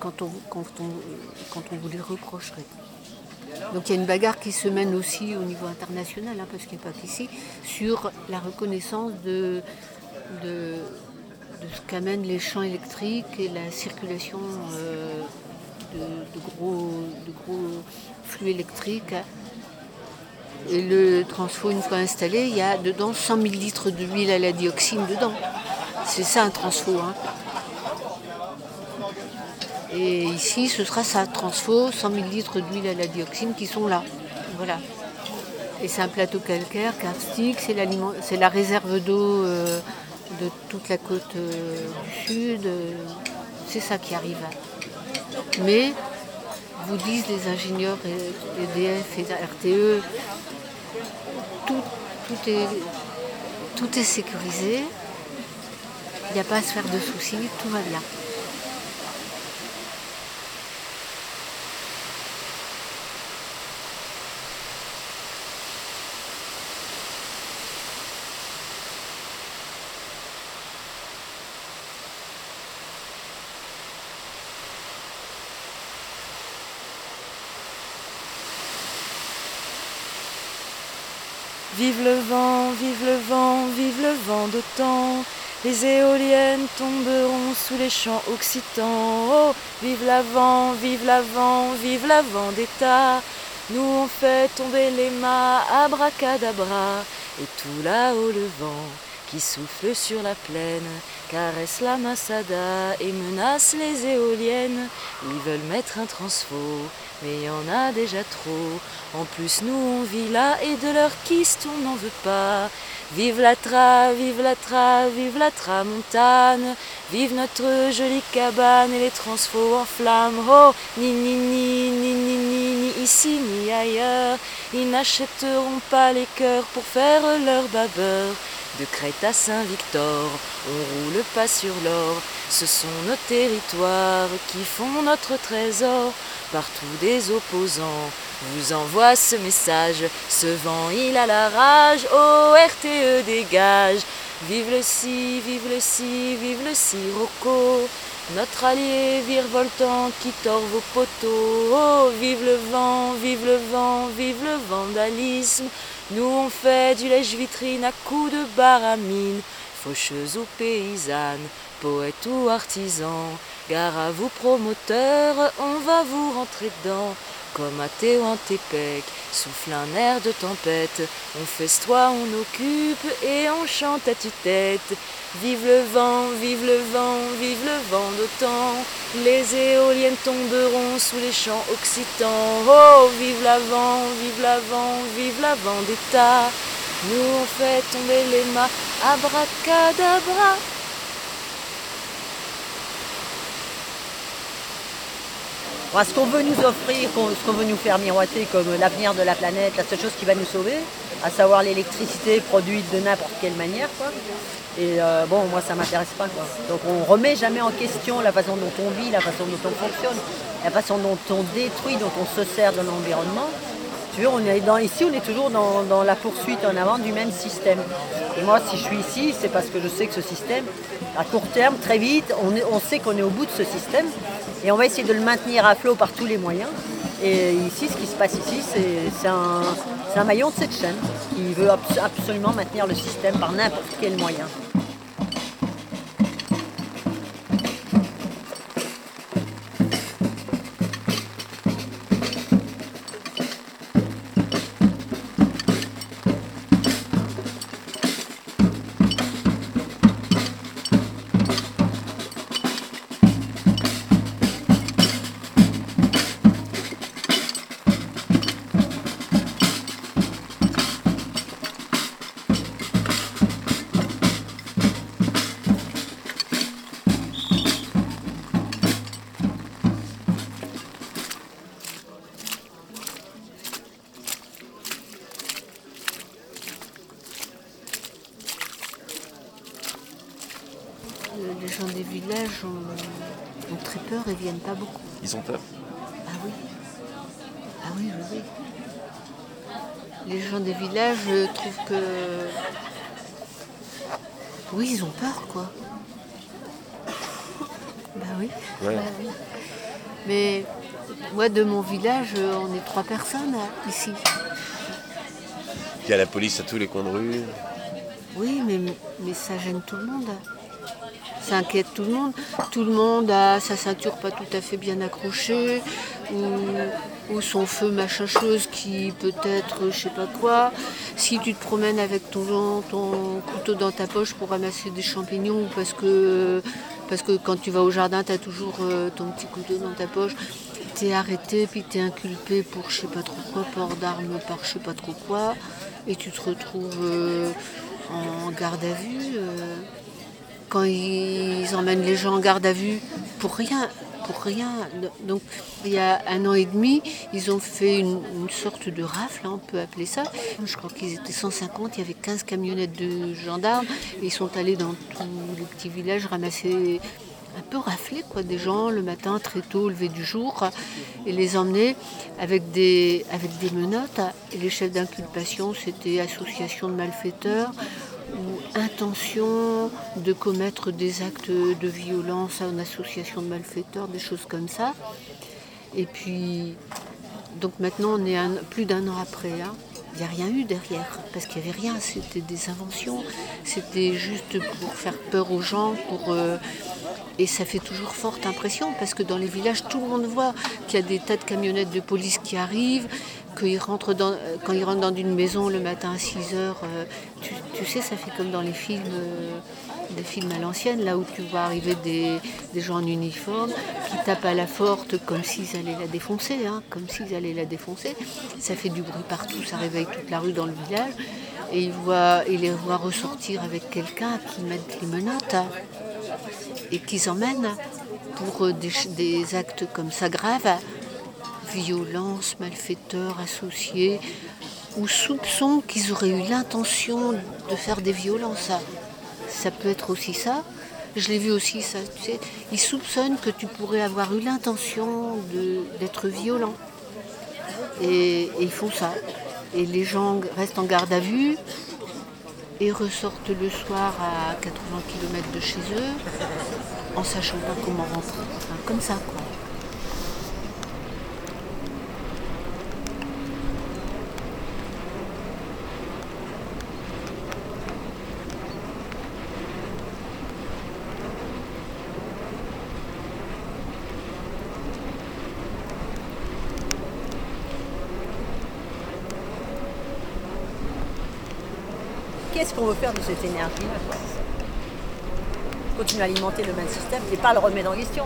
quand, 0.01 0.23
on, 0.23 0.31
quand, 0.49 0.65
on, 0.81 0.85
quand 1.51 1.63
on 1.73 1.77
vous 1.77 1.89
les 1.89 2.01
reprocherait. 2.01 2.65
Donc 3.73 3.89
il 3.89 3.95
y 3.95 3.99
a 3.99 4.01
une 4.01 4.07
bagarre 4.07 4.39
qui 4.39 4.53
se 4.53 4.69
mène 4.69 4.95
aussi 4.95 5.37
au 5.37 5.43
niveau 5.43 5.67
international, 5.67 6.37
hein, 6.41 6.47
parce 6.51 6.65
qu'il 6.65 6.79
n'y 6.79 6.85
a 6.85 6.87
pas 6.87 6.99
qu'ici, 6.99 7.29
sur 7.65 8.11
la 8.29 8.39
reconnaissance 8.39 9.13
de, 9.25 9.63
ce 10.43 11.81
qu'amènent 11.87 12.25
les 12.25 12.39
champs 12.39 12.63
électriques 12.63 13.39
et 13.39 13.49
la 13.49 13.71
circulation 13.71 14.39
de, 15.95 16.41
gros, 16.41 16.91
flux 18.25 18.51
électriques. 18.51 19.15
Et 20.71 20.81
le 20.81 21.25
transfo, 21.25 21.71
une 21.71 21.83
fois 21.83 21.99
installé, 21.99 22.47
il 22.49 22.57
y 22.57 22.63
a 22.63 22.79
dedans 22.79 23.13
100 23.13 23.43
000 23.43 23.55
litres 23.55 23.91
d'huile 23.91 24.31
à 24.31 24.39
la 24.39 24.53
dioxine 24.53 25.05
dedans. 25.07 25.33
C'est 26.07 26.23
ça 26.23 26.43
un 26.43 26.51
transfo. 26.51 26.99
Hein. 26.99 27.15
Et 29.93 30.25
ici, 30.25 30.69
ce 30.69 30.85
sera 30.85 31.05
ça, 31.05 31.27
transfo, 31.27 31.93
100 31.93 32.11
000 32.11 32.29
litres 32.29 32.61
d'huile 32.61 32.89
à 32.89 32.95
la 32.95 33.07
dioxine 33.07 33.55
qui 33.55 33.67
sont 33.67 33.87
là. 33.87 34.03
Voilà. 34.57 34.79
Et 35.83 35.89
c'est 35.89 36.03
un 36.03 36.09
plateau 36.09 36.39
calcaire, 36.39 36.97
karstique, 36.99 37.59
c'est 37.61 38.37
la 38.37 38.49
réserve 38.49 39.01
d'eau 39.01 39.45
euh, 39.45 39.81
de 40.41 40.49
toute 40.69 40.89
la 40.89 40.97
côte 40.97 41.37
euh, 41.37 41.77
du 42.05 42.27
sud. 42.27 42.69
c'est 43.69 43.81
ça 43.81 43.99
qui 43.99 44.15
arrive 44.15 44.39
mais 45.63 45.93
vous 46.87 46.97
disent 46.97 47.27
les 47.29 47.51
ingénieurs 47.51 47.99
EDF 48.61 49.19
et 49.19 49.23
RTE, 49.23 50.03
tout, 51.67 52.51
est, 52.51 52.69
tout 53.77 53.99
est 53.99 54.05
sécurisé, 54.05 54.85
il 56.31 56.35
n'y 56.35 56.41
a 56.41 56.45
pas 56.45 56.57
à 56.57 56.63
se 56.63 56.73
faire 56.73 56.85
de 56.85 56.99
soucis, 56.99 57.49
tout 57.63 57.69
va 57.69 57.81
bien. 57.81 58.01
Vive 81.77 82.05
le 82.05 82.15
vent, 82.31 82.71
vive 82.71 83.05
le 83.05 83.17
vent, 83.29 83.67
vive 83.67 84.01
le 84.01 84.15
vent 84.29 84.47
d'autant. 84.47 85.25
Les 85.65 85.85
éoliennes 85.85 86.67
tomberont 86.79 87.53
sous 87.55 87.77
les 87.77 87.91
champs 87.91 88.23
occitans. 88.33 89.27
Oh, 89.29 89.55
vive 89.83 90.05
l'avant, 90.07 90.73
vive 90.73 91.05
l'avant, 91.05 91.73
vive 91.83 92.07
l'avant 92.07 92.53
d'État. 92.53 93.21
Nous 93.71 93.81
on 93.81 94.07
fait 94.07 94.49
tomber 94.55 94.91
les 94.91 95.11
mâts, 95.11 95.63
abracadabra, 95.85 97.03
et 97.41 97.47
tout 97.61 97.83
là-haut 97.83 98.31
le 98.31 98.49
vent 98.61 99.04
qui 99.31 99.41
souffle 99.41 99.95
sur 99.95 100.23
la 100.23 100.35
plaine, 100.35 100.83
caresse 101.31 101.81
la 101.81 101.97
massada 101.97 102.95
et 103.01 103.13
menace 103.13 103.75
les 103.79 104.07
éoliennes. 104.07 104.89
Ils 105.25 105.41
veulent 105.51 105.71
mettre 105.71 105.99
un 105.99 106.07
transfo, 106.07 106.55
mais 107.23 107.43
y 107.43 107.49
en 107.49 107.69
a 107.73 107.93
déjà 107.93 108.23
trop. 108.25 108.81
En 109.15 109.25
plus, 109.25 109.63
nous 109.63 109.75
on 109.75 110.03
vit 110.03 110.29
là 110.31 110.57
et 110.63 110.77
de 110.77 110.93
leur 110.93 111.11
kiste 111.25 111.67
on 111.73 111.85
n'en 111.85 111.95
veut 111.95 112.19
pas. 112.23 112.69
Vive 113.13 113.41
la 113.41 113.55
tra, 113.55 114.13
vive 114.13 114.43
la 114.43 114.57
tra, 114.57 115.09
vive 115.09 115.39
la 115.39 115.51
tramontane. 115.51 116.75
Vive 117.13 117.35
notre 117.35 117.93
jolie 117.93 118.23
cabane 118.33 118.93
et 118.93 118.99
les 118.99 119.11
transfos 119.11 119.77
en 119.77 119.85
flammes. 119.85 120.41
Oh, 120.51 120.73
ni 120.97 121.13
ni 121.13 121.35
ni 121.35 121.91
ni 121.91 122.15
ni 122.15 122.37
ici 123.03 123.39
ni 123.39 123.73
ailleurs. 123.73 124.39
Ils 124.73 124.91
n'achèteront 124.91 125.81
pas 125.91 126.13
les 126.13 126.27
cœurs 126.37 126.65
pour 126.75 126.85
faire 126.85 127.23
leur 127.45 127.65
babeur. 127.69 128.35
De 128.81 128.85
Crète 128.87 129.23
à 129.23 129.33
Saint-Victor, 129.33 130.29
on 130.69 131.13
roule 131.13 131.23
pas 131.33 131.47
sur 131.47 131.73
l'or. 131.85 132.17
Ce 132.51 132.67
sont 132.67 132.89
nos 133.07 133.17
territoires 133.29 134.29
qui 134.49 134.65
font 134.65 135.03
notre 135.03 135.41
trésor. 135.41 136.13
Partout 136.53 136.97
des 137.01 137.31
opposants 137.31 138.11
vous 138.53 138.73
envoie 138.73 139.15
ce 139.15 139.37
message. 139.37 140.05
Ce 140.29 140.47
vent, 140.47 140.91
il 140.91 141.17
a 141.17 141.27
la 141.27 141.49
rage. 141.51 142.07
Oh, 142.13 142.55
RTE 142.55 143.25
dégage. 143.25 144.01
Vive 144.49 144.71
le 144.71 144.83
si, 144.83 145.41
vive 145.41 145.69
le 145.71 145.79
si, 145.81 146.37
vive 146.37 146.65
le 146.65 146.75
sirocco. 146.75 147.89
Notre 148.33 148.65
allié 148.65 149.21
virevoltant 149.21 150.11
qui 150.23 150.31
tord 150.43 150.63
vos 150.73 150.83
poteaux. 150.95 151.69
Oh, 151.73 152.11
vive 152.19 152.43
le 152.43 152.57
vent, 152.73 153.13
vive 153.13 153.45
le 153.45 153.57
vent, 153.71 154.07
vive 154.17 154.43
le 154.43 154.57
vandalisme. 154.67 155.67
Nous 156.11 156.25
on 156.25 156.49
fait 156.49 156.99
du 156.99 157.07
lèche-vitrine 157.07 157.85
à 157.85 157.93
coups 158.07 158.33
de 158.33 158.45
baramine, 158.57 159.43
faucheuse 159.75 160.39
ou 160.39 160.47
paysanne, 160.57 161.47
poète 161.83 162.27
ou 162.27 162.49
artisan. 162.49 163.29
Gare 163.69 163.99
à 163.99 164.11
vous 164.11 164.31
promoteurs, 164.41 165.53
on 165.59 165.79
va 165.81 166.03
vous 166.03 166.33
rentrer 166.33 166.71
dedans. 166.83 167.15
Comme 167.55 167.81
à 167.81 167.89
Tehuantepec, 167.89 169.05
souffle 169.33 169.73
un 169.73 169.97
air 169.97 170.21
de 170.21 170.33
tempête, 170.33 171.09
on 171.41 171.47
festoie, 171.47 172.11
on 172.11 172.41
occupe 172.41 173.07
et 173.23 173.49
on 173.49 173.67
chante 173.67 174.07
à 174.09 174.15
tue-tête. 174.15 174.97
Vive 175.41 175.65
le 175.65 175.83
vent, 175.93 176.29
vive 176.41 176.65
le 176.65 176.79
vent, 176.93 177.19
vive 177.41 177.65
le 177.65 177.79
vent 177.91 178.11
d'autant, 178.19 178.75
les 179.25 179.55
éoliennes 179.55 180.17
tomberont 180.25 180.99
sous 180.99 181.19
les 181.19 181.33
champs 181.33 181.65
occitans. 181.73 182.63
Oh, 182.69 183.09
vive 183.19 183.43
l'avant, 183.43 184.01
vive 184.21 184.43
l'avant, 184.43 184.99
vive 185.17 185.41
l'avant 185.41 185.81
d'État. 185.87 186.51
Nous 187.09 187.25
on 187.41 187.45
fait 187.45 187.83
tomber 187.93 188.25
les 188.31 188.45
mâts, 188.53 188.71
abracadabra. 189.03 190.57
Ce 196.03 196.13
qu'on 196.13 196.27
veut 196.27 196.43
nous 196.43 196.59
offrir, 196.65 197.09
ce 197.09 197.47
qu'on 197.47 197.53
veut 197.53 197.67
nous 197.67 197.77
faire 197.77 197.99
miroiter 197.99 198.49
comme 198.51 198.67
l'avenir 198.81 199.15
de 199.15 199.23
la 199.23 199.37
planète, 199.37 199.77
la 199.77 199.85
seule 199.85 200.01
chose 200.01 200.11
qui 200.19 200.25
va 200.25 200.35
nous 200.35 200.45
sauver, 200.45 200.75
à 201.23 201.31
savoir 201.31 201.63
l'électricité 201.63 202.41
produite 202.41 202.85
de 202.93 202.99
n'importe 202.99 203.31
quelle 203.41 203.53
manière. 203.53 203.89
Et 204.77 205.01
euh, 205.01 205.25
bon, 205.27 205.45
moi 205.53 205.61
ça 205.61 205.77
m'intéresse 205.77 206.09
pas. 206.19 206.27
Quoi. 206.27 206.45
Donc 206.69 206.81
on 206.89 207.05
remet 207.05 207.37
jamais 207.37 207.61
en 207.61 207.71
question 207.71 208.21
la 208.21 208.33
façon 208.33 208.57
dont 208.57 208.73
on 208.85 208.91
vit, 209.01 209.13
la 209.13 209.21
façon 209.21 209.45
dont 209.45 209.69
on 209.69 209.71
fonctionne, 209.71 210.17
la 210.65 210.71
façon 210.71 210.99
dont 210.99 211.17
on 211.31 211.43
détruit, 211.55 211.95
dont 211.97 212.11
on 212.21 212.27
se 212.41 212.45
sert 212.45 212.73
de 212.73 212.81
l'environnement. 212.81 213.49
Tu 214.17 214.23
veux, 214.23 214.29
on 214.29 214.45
est 214.45 214.61
dans, 214.61 214.79
ici, 214.79 215.05
on 215.05 215.13
est 215.13 215.25
toujours 215.25 215.51
dans, 215.51 216.03
la 216.03 216.17
poursuite 216.17 216.65
en 216.65 216.77
avant 216.77 216.99
du 216.99 217.13
même 217.13 217.33
système. 217.33 217.79
Et 218.37 218.43
moi, 218.43 218.61
si 218.69 218.77
je 218.77 218.83
suis 218.83 218.97
ici, 218.97 219.35
c'est 219.41 219.49
parce 219.49 219.67
que 219.67 219.81
je 219.81 219.89
sais 219.89 220.07
que 220.07 220.15
ce 220.15 220.23
système, 220.23 220.65
à 221.19 221.25
court 221.25 221.47
terme, 221.53 221.77
très 221.79 221.99
vite, 221.99 222.33
on 222.73 222.79
sait 222.79 223.01
qu'on 223.01 223.17
est 223.17 223.23
au 223.23 223.31
bout 223.31 223.47
de 223.47 223.51
ce 223.51 223.65
système 223.65 224.07
et 224.65 224.73
on 224.73 224.77
va 224.77 224.87
essayer 224.87 225.05
de 225.05 225.13
le 225.13 225.21
maintenir 225.21 225.67
à 225.67 225.75
flot 225.75 225.95
par 225.95 226.11
tous 226.13 226.25
les 226.25 226.39
moyens. 226.39 226.71
Et 227.23 227.53
ici, 227.53 227.87
ce 227.89 227.97
qui 227.97 228.07
se 228.07 228.17
passe 228.17 228.35
ici, 228.35 228.61
c'est 229.21 229.29
un, 229.29 230.25
maillon 230.25 230.49
de 230.49 230.55
cette 230.55 230.75
chaîne 230.75 230.97
qui 231.35 231.53
veut 231.53 231.69
absolument 231.71 232.53
maintenir 232.53 232.87
le 232.87 232.95
système 232.95 233.37
par 233.39 233.53
n'importe 233.53 233.97
quel 234.01 234.17
moyen. 234.17 234.47
Ils 284.27 284.35
viennent 284.35 284.59
pas 284.59 284.75
beaucoup. 284.75 285.01
Ils 285.23 285.37
ont 285.37 285.41
peur 285.41 285.61
Ah 286.27 286.31
oui. 286.45 286.51
Ah 287.83 287.89
oui, 287.97 288.11
oui, 288.17 288.25
oui. 288.33 288.41
Les 290.27 290.41
gens 290.41 290.61
des 290.61 290.73
villages 290.73 291.29
trouvent 291.55 291.85
que. 291.87 292.01
Oui, 294.73 294.91
ils 294.93 295.05
ont 295.05 295.11
peur, 295.11 295.47
quoi. 295.49 295.71
Bah 298.17 298.27
oui. 298.39 298.49
Bah 298.83 298.91
oui. 299.21 299.29
Mais 300.27 300.65
moi, 301.35 301.49
de 301.49 301.63
mon 301.63 301.83
village, 301.83 302.35
on 302.37 302.75
est 302.75 302.85
trois 302.85 303.05
personnes 303.05 303.55
hein, 303.55 303.89
ici. 303.89 304.13
Il 306.05 306.11
y 306.11 306.15
a 306.15 306.17
la 306.17 306.27
police 306.27 306.61
à 306.61 306.63
tous 306.63 306.77
les 306.77 306.87
coins 306.87 307.03
de 307.03 307.11
rue. 307.11 307.41
Oui, 308.37 308.63
mais, 308.67 308.81
mais 309.21 309.35
ça 309.35 309.59
gêne 309.59 309.81
tout 309.87 309.97
le 309.97 310.07
monde 310.07 310.29
ça 311.45 311.57
inquiète 311.57 311.87
tout 311.95 312.05
le 312.05 312.11
monde. 312.11 312.33
Tout 312.71 312.85
le 312.85 312.93
monde 312.93 313.31
a 313.31 313.61
sa 313.61 313.77
ceinture 313.77 314.17
pas 314.17 314.31
tout 314.31 314.51
à 314.53 314.61
fait 314.61 314.77
bien 314.77 315.01
accrochée, 315.01 315.83
ou, 316.33 317.41
son 317.41 317.67
feu 317.67 317.91
machin 317.91 318.27
chose 318.27 318.67
qui 318.71 319.13
peut 319.19 319.33
être 319.45 319.91
je 319.91 319.99
sais 319.99 320.11
pas 320.11 320.27
quoi. 320.41 320.73
Si 321.17 321.39
tu 321.39 321.55
te 321.55 321.63
promènes 321.63 321.99
avec 321.99 322.31
ton, 322.31 322.83
ton 322.83 323.41
couteau 323.41 323.75
dans 323.75 323.91
ta 323.91 324.07
poche 324.07 324.35
pour 324.35 324.51
ramasser 324.51 324.91
des 324.91 325.03
champignons, 325.03 325.69
parce 325.75 325.93
que, 325.93 326.63
parce 327.09 327.23
que 327.23 327.37
quand 327.37 327.61
tu 327.61 327.71
vas 327.71 327.83
au 327.83 327.91
jardin, 327.91 328.23
tu 328.25 328.33
as 328.33 328.39
toujours 328.39 328.77
euh, 328.81 329.11
ton 329.15 329.27
petit 329.31 329.47
couteau 329.47 329.77
dans 329.79 329.93
ta 329.93 330.07
poche, 330.07 330.35
tu 330.97 331.07
es 331.07 331.13
arrêté, 331.13 331.67
puis 331.67 331.85
tu 331.89 331.99
es 331.99 332.01
inculpé 332.01 332.63
pour 332.63 332.91
je 332.91 333.03
sais 333.03 333.07
pas 333.07 333.23
trop 333.23 333.41
quoi, 333.53 333.65
port 333.75 333.97
d'armes 333.97 334.39
par 334.47 334.59
je 334.63 334.75
sais 334.75 334.79
pas 334.79 334.95
trop 334.95 335.15
quoi, 335.27 335.55
et 336.07 336.17
tu 336.17 336.31
te 336.31 336.41
retrouves 336.41 337.01
euh, 337.03 337.51
en 338.11 338.51
garde 338.51 338.85
à 338.85 338.95
vue. 338.95 339.37
Euh, 339.37 339.77
quand 340.75 340.83
ils 340.83 341.77
emmènent 341.77 342.03
les 342.03 342.17
gens 342.17 342.35
en 342.35 342.41
garde 342.41 342.67
à 342.67 342.73
vue 342.73 342.99
pour 343.39 343.55
rien, 343.55 343.89
pour 344.27 344.43
rien. 344.43 344.73
Donc 345.23 345.41
il 345.85 345.93
y 345.93 345.99
a 345.99 346.21
un 346.27 346.45
an 346.47 346.55
et 346.55 346.65
demi, 346.65 347.01
ils 347.33 347.53
ont 347.53 347.61
fait 347.61 348.01
une, 348.01 348.21
sorte 348.51 348.89
de 348.89 349.05
rafle, 349.05 349.47
hein, 349.47 349.53
on 349.55 349.59
peut 349.59 349.79
appeler 349.79 350.05
ça. 350.05 350.25
Je 350.65 350.77
crois 350.77 350.91
qu'ils 350.91 351.15
étaient 351.15 351.33
150, 351.33 351.97
il 351.97 352.01
y 352.01 352.03
avait 352.03 352.15
15 352.15 352.43
camionnettes 352.43 352.99
de 352.99 353.35
gendarmes. 353.35 353.87
Et 354.21 354.27
ils 354.27 354.33
sont 354.33 354.51
allés 354.57 354.75
dans 354.75 354.97
tous 355.11 355.23
les 355.57 355.65
petits 355.65 355.89
villages 355.89 356.27
ramasser 356.27 357.01
un 357.57 357.63
peu 357.63 357.79
rafler 357.79 358.25
quoi, 358.29 358.43
des 358.43 358.59
gens 358.59 358.91
le 358.91 359.03
matin 359.03 359.39
très 359.39 359.61
tôt, 359.61 359.83
au 359.83 359.89
lever 359.89 360.09
du 360.09 360.25
jour, 360.25 360.69
et 361.25 361.31
les 361.31 361.57
emmener 361.57 361.95
avec 362.41 362.73
des, 362.73 363.25
avec 363.31 363.57
des 363.59 363.71
menottes. 363.71 364.21
Et 364.53 364.59
les 364.59 364.71
chefs 364.71 364.91
d'inculpation, 364.91 365.73
c'était 365.73 366.19
association 366.19 366.89
de 366.89 366.95
malfaiteurs, 366.95 367.71
ou 368.35 368.79
intention 368.79 369.91
de 370.17 370.33
commettre 370.33 370.91
des 370.91 371.23
actes 371.23 371.51
de 371.51 371.89
violence 371.89 372.61
à 372.61 372.67
une 372.67 372.81
association 372.81 373.43
de 373.43 373.49
malfaiteurs, 373.49 374.09
des 374.09 374.19
choses 374.19 374.47
comme 374.49 374.69
ça. 374.69 374.95
Et 375.97 376.07
puis, 376.07 376.75
donc 377.61 377.73
maintenant, 377.79 378.19
on 378.19 378.27
est 378.27 378.39
plus 378.71 378.85
d'un 378.85 379.07
an 379.09 379.17
après. 379.21 379.61
Hein. 379.63 379.75
Il 380.15 380.19
n'y 380.19 380.25
a 380.25 380.29
rien 380.29 380.49
eu 380.49 380.65
derrière, 380.65 381.19
parce 381.33 381.47
qu'il 381.47 381.61
n'y 381.61 381.69
avait 381.69 381.81
rien, 381.81 381.97
c'était 381.99 382.41
des 382.41 382.69
inventions, 382.71 383.25
c'était 383.65 384.15
juste 384.15 384.61
pour 384.79 384.95
faire 384.95 385.19
peur 385.33 385.51
aux 385.51 385.61
gens, 385.61 385.95
pour, 386.09 386.31
euh, 386.33 386.57
et 387.41 387.49
ça 387.49 387.65
fait 387.65 387.81
toujours 387.81 388.13
forte 388.13 388.47
impression, 388.47 388.93
parce 389.01 389.13
que 389.13 389.25
dans 389.25 389.39
les 389.39 389.49
villages, 389.49 389.83
tout 389.89 389.99
le 389.99 390.07
monde 390.07 390.25
voit 390.27 390.55
qu'il 390.87 391.01
y 391.01 391.03
a 391.03 391.07
des 391.07 391.19
tas 391.19 391.37
de 391.37 391.43
camionnettes 391.43 391.91
de 391.91 391.99
police 391.99 392.39
qui 392.39 392.57
arrivent, 392.57 393.09
dans, 394.15 394.35
quand 394.65 394.73
ils 394.73 394.85
rentrent 394.85 395.01
dans 395.01 395.15
une 395.15 395.35
maison 395.35 395.69
le 395.69 395.81
matin 395.81 396.13
à 396.15 396.19
6 396.19 396.55
heures, 396.55 396.81
euh, 396.85 397.05
tu, 397.75 397.85
sais, 397.85 398.01
ça 398.01 398.17
fait 398.17 398.31
comme 398.37 398.51
dans 398.51 398.61
les 398.61 398.73
films, 398.73 399.03
euh, 399.13 399.59
des 400.17 400.23
films 400.23 400.51
à 400.53 400.59
l'ancienne, 400.59 401.05
là 401.05 401.17
où 401.17 401.25
tu 401.35 401.43
vois 401.43 401.61
arriver 401.61 401.95
des, 402.03 402.39
gens 402.81 402.97
en 402.97 403.07
uniforme 403.07 403.71
qui 404.09 404.17
tapent 404.25 404.45
à 404.45 404.55
la 404.55 404.67
porte 404.67 405.25
comme 405.25 405.43
s'ils 405.43 405.77
allaient 405.77 405.99
la 405.99 406.07
défoncer, 406.07 406.67
hein, 406.67 406.83
comme 406.91 407.09
s'ils 407.09 407.35
allaient 407.35 407.55
la 407.55 407.65
défoncer. 407.65 408.17
Ça 408.59 408.75
fait 408.75 408.91
du 408.91 409.03
bruit 409.03 409.25
partout, 409.29 409.63
ça 409.65 409.77
réveille 409.77 410.07
toute 410.07 410.31
la 410.31 410.41
rue 410.41 410.53
dans 410.53 410.67
le 410.67 410.75
village. 410.87 411.13
Et 411.73 411.91
ils, 412.49 412.61
les 412.61 412.71
voient 412.71 412.97
ressortir 412.97 413.63
avec 413.65 413.91
quelqu'un 413.91 414.39
qui 414.39 414.63
met 414.63 414.81
les 415.01 415.07
menottes 415.07 415.57
et 416.93 416.99
qu'ils 416.99 417.29
emmènent 417.31 417.71
pour 418.37 418.73
des, 418.73 418.93
des 419.17 419.55
actes 419.55 419.85
comme 419.93 420.13
ça 420.13 420.29
graves 420.29 420.79
violence, 421.75 422.57
malfaiteurs 422.61 423.39
associés 423.41 424.21
ou 424.97 425.09
soupçons 425.09 425.83
qu'ils 425.87 426.13
auraient 426.13 426.31
eu 426.31 426.49
l'intention 426.49 427.33
de 427.33 427.77
faire 427.77 428.01
des 428.01 428.13
violences. 428.13 428.71
Ça, 429.49 429.71
peut 429.71 429.89
être 429.89 430.11
aussi 430.11 430.35
ça. 430.35 430.63
Je 431.17 431.29
l'ai 431.29 431.39
vu 431.39 431.51
aussi, 431.51 431.83
ça. 431.83 431.99
Tu 432.17 432.23
sais, 432.23 432.41
ils 432.73 432.79
soupçonnent 432.79 433.39
que 433.39 433.51
tu 433.51 433.67
pourrais 433.67 434.03
avoir 434.03 434.35
eu 434.35 434.41
l'intention 434.41 435.39
d'être 436.01 436.29
violent. 436.29 436.75
Et, 438.03 438.51
ils 438.61 438.71
font 438.71 438.91
ça. 438.91 439.13
Et 439.75 439.87
les 439.87 440.05
gens 440.05 440.41
restent 440.57 440.79
en 440.79 440.85
garde 440.85 441.13
à 441.13 441.21
vue 441.21 441.57
et 442.81 442.91
ressortent 442.91 443.51
le 443.61 443.71
soir 443.71 444.15
à 444.21 444.55
80 444.57 445.03
km 445.09 445.51
de 445.53 445.61
chez 445.61 445.79
eux 445.97 447.17
en 447.17 447.25
sachant 447.25 447.59
pas 447.59 447.75
comment 447.85 448.05
rentrer. 448.15 448.43
comme 448.87 449.01
ça. 449.01 449.15
Qu'est-ce 472.75 472.81
qu'on 472.81 472.87
veut 472.87 472.95
faire 472.95 473.13
de 473.13 473.21
cette 473.21 473.45
énergie-là 473.45 474.17
Continuer 475.97 476.23
à 476.23 476.25
alimenter 476.25 476.65
le 476.65 476.73
même 476.73 476.89
système 476.89 477.23
et 477.33 477.37
pas 477.37 477.53
le 477.53 477.61
remettre 477.61 477.91
en 477.91 477.95
question. 477.95 478.25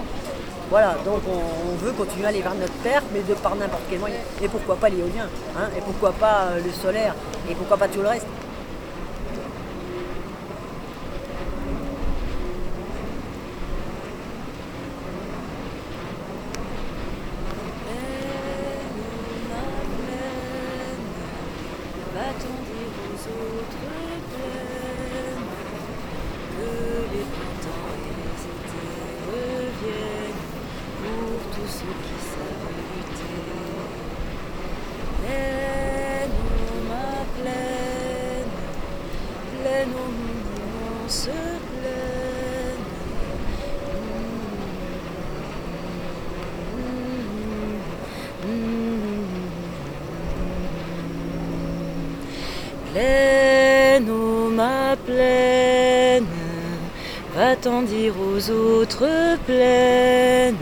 Voilà, 0.70 0.96
donc 1.04 1.20
on, 1.26 1.76
veut 1.84 1.92
continuer 1.92 2.26
à 2.26 2.28
aller 2.28 2.42
vers 2.42 2.54
notre 2.54 2.72
perte, 2.74 3.04
mais 3.12 3.20
de 3.20 3.34
par 3.34 3.56
n'importe 3.56 3.82
quel 3.88 3.98
moyen. 4.00 4.16
Et 4.42 4.48
pourquoi 4.48 4.76
pas 4.76 4.88
l'éolien 4.88 5.28
hein 5.56 5.68
Et 5.76 5.80
pourquoi 5.80 6.12
pas 6.12 6.48
euh, 6.50 6.60
le 6.62 6.70
solaire 6.72 7.14
Et 7.50 7.54
pourquoi 7.54 7.76
pas 7.76 7.88
tout 7.88 8.02
le 8.02 8.08
reste 8.08 8.26
Plaine, 23.78 24.07
dire 57.82 58.14
aux 58.18 58.50
autres 58.50 59.38
plaines 59.46 60.56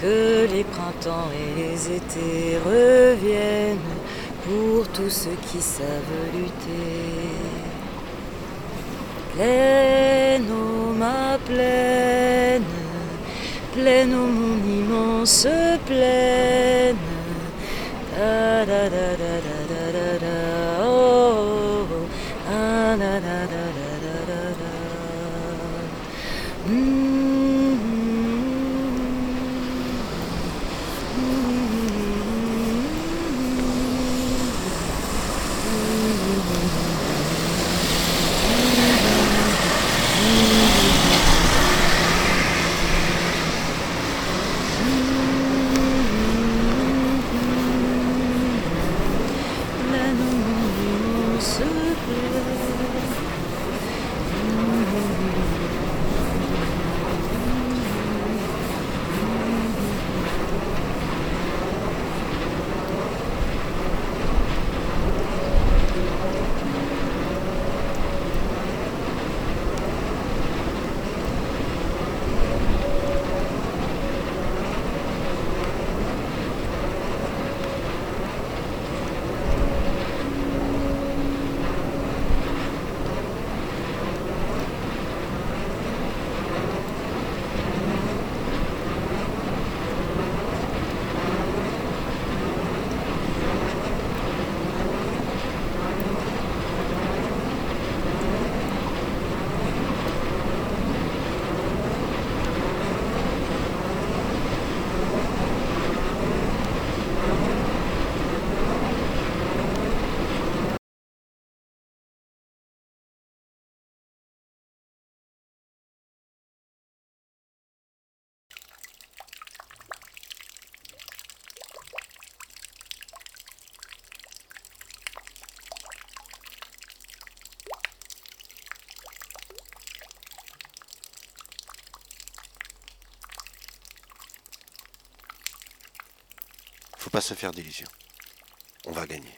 que 0.00 0.46
les 0.52 0.64
printemps 0.64 1.28
et 1.32 1.60
les 1.60 1.96
étés 1.96 2.58
reviennent 2.64 3.78
pour 4.44 4.88
tous 4.88 5.10
ceux 5.10 5.36
qui 5.50 5.60
savent 5.60 5.86
lutter. 6.34 7.30
Plaine, 9.34 10.46
oh 10.50 10.92
ma 10.92 11.38
plaine, 11.46 12.64
plaine, 13.74 14.14
oh 14.14 14.26
mon 14.26 14.56
immense 14.78 15.46
plaine. 15.86 16.96
Da, 18.16 18.64
da, 18.66 18.88
da, 18.88 19.04
oh, 20.82 21.49
Faut 137.10 137.16
pas 137.16 137.22
se 137.22 137.34
faire 137.34 137.50
d'illusions. 137.50 137.88
On 138.86 138.92
va 138.92 139.04
gagner. 139.04 139.36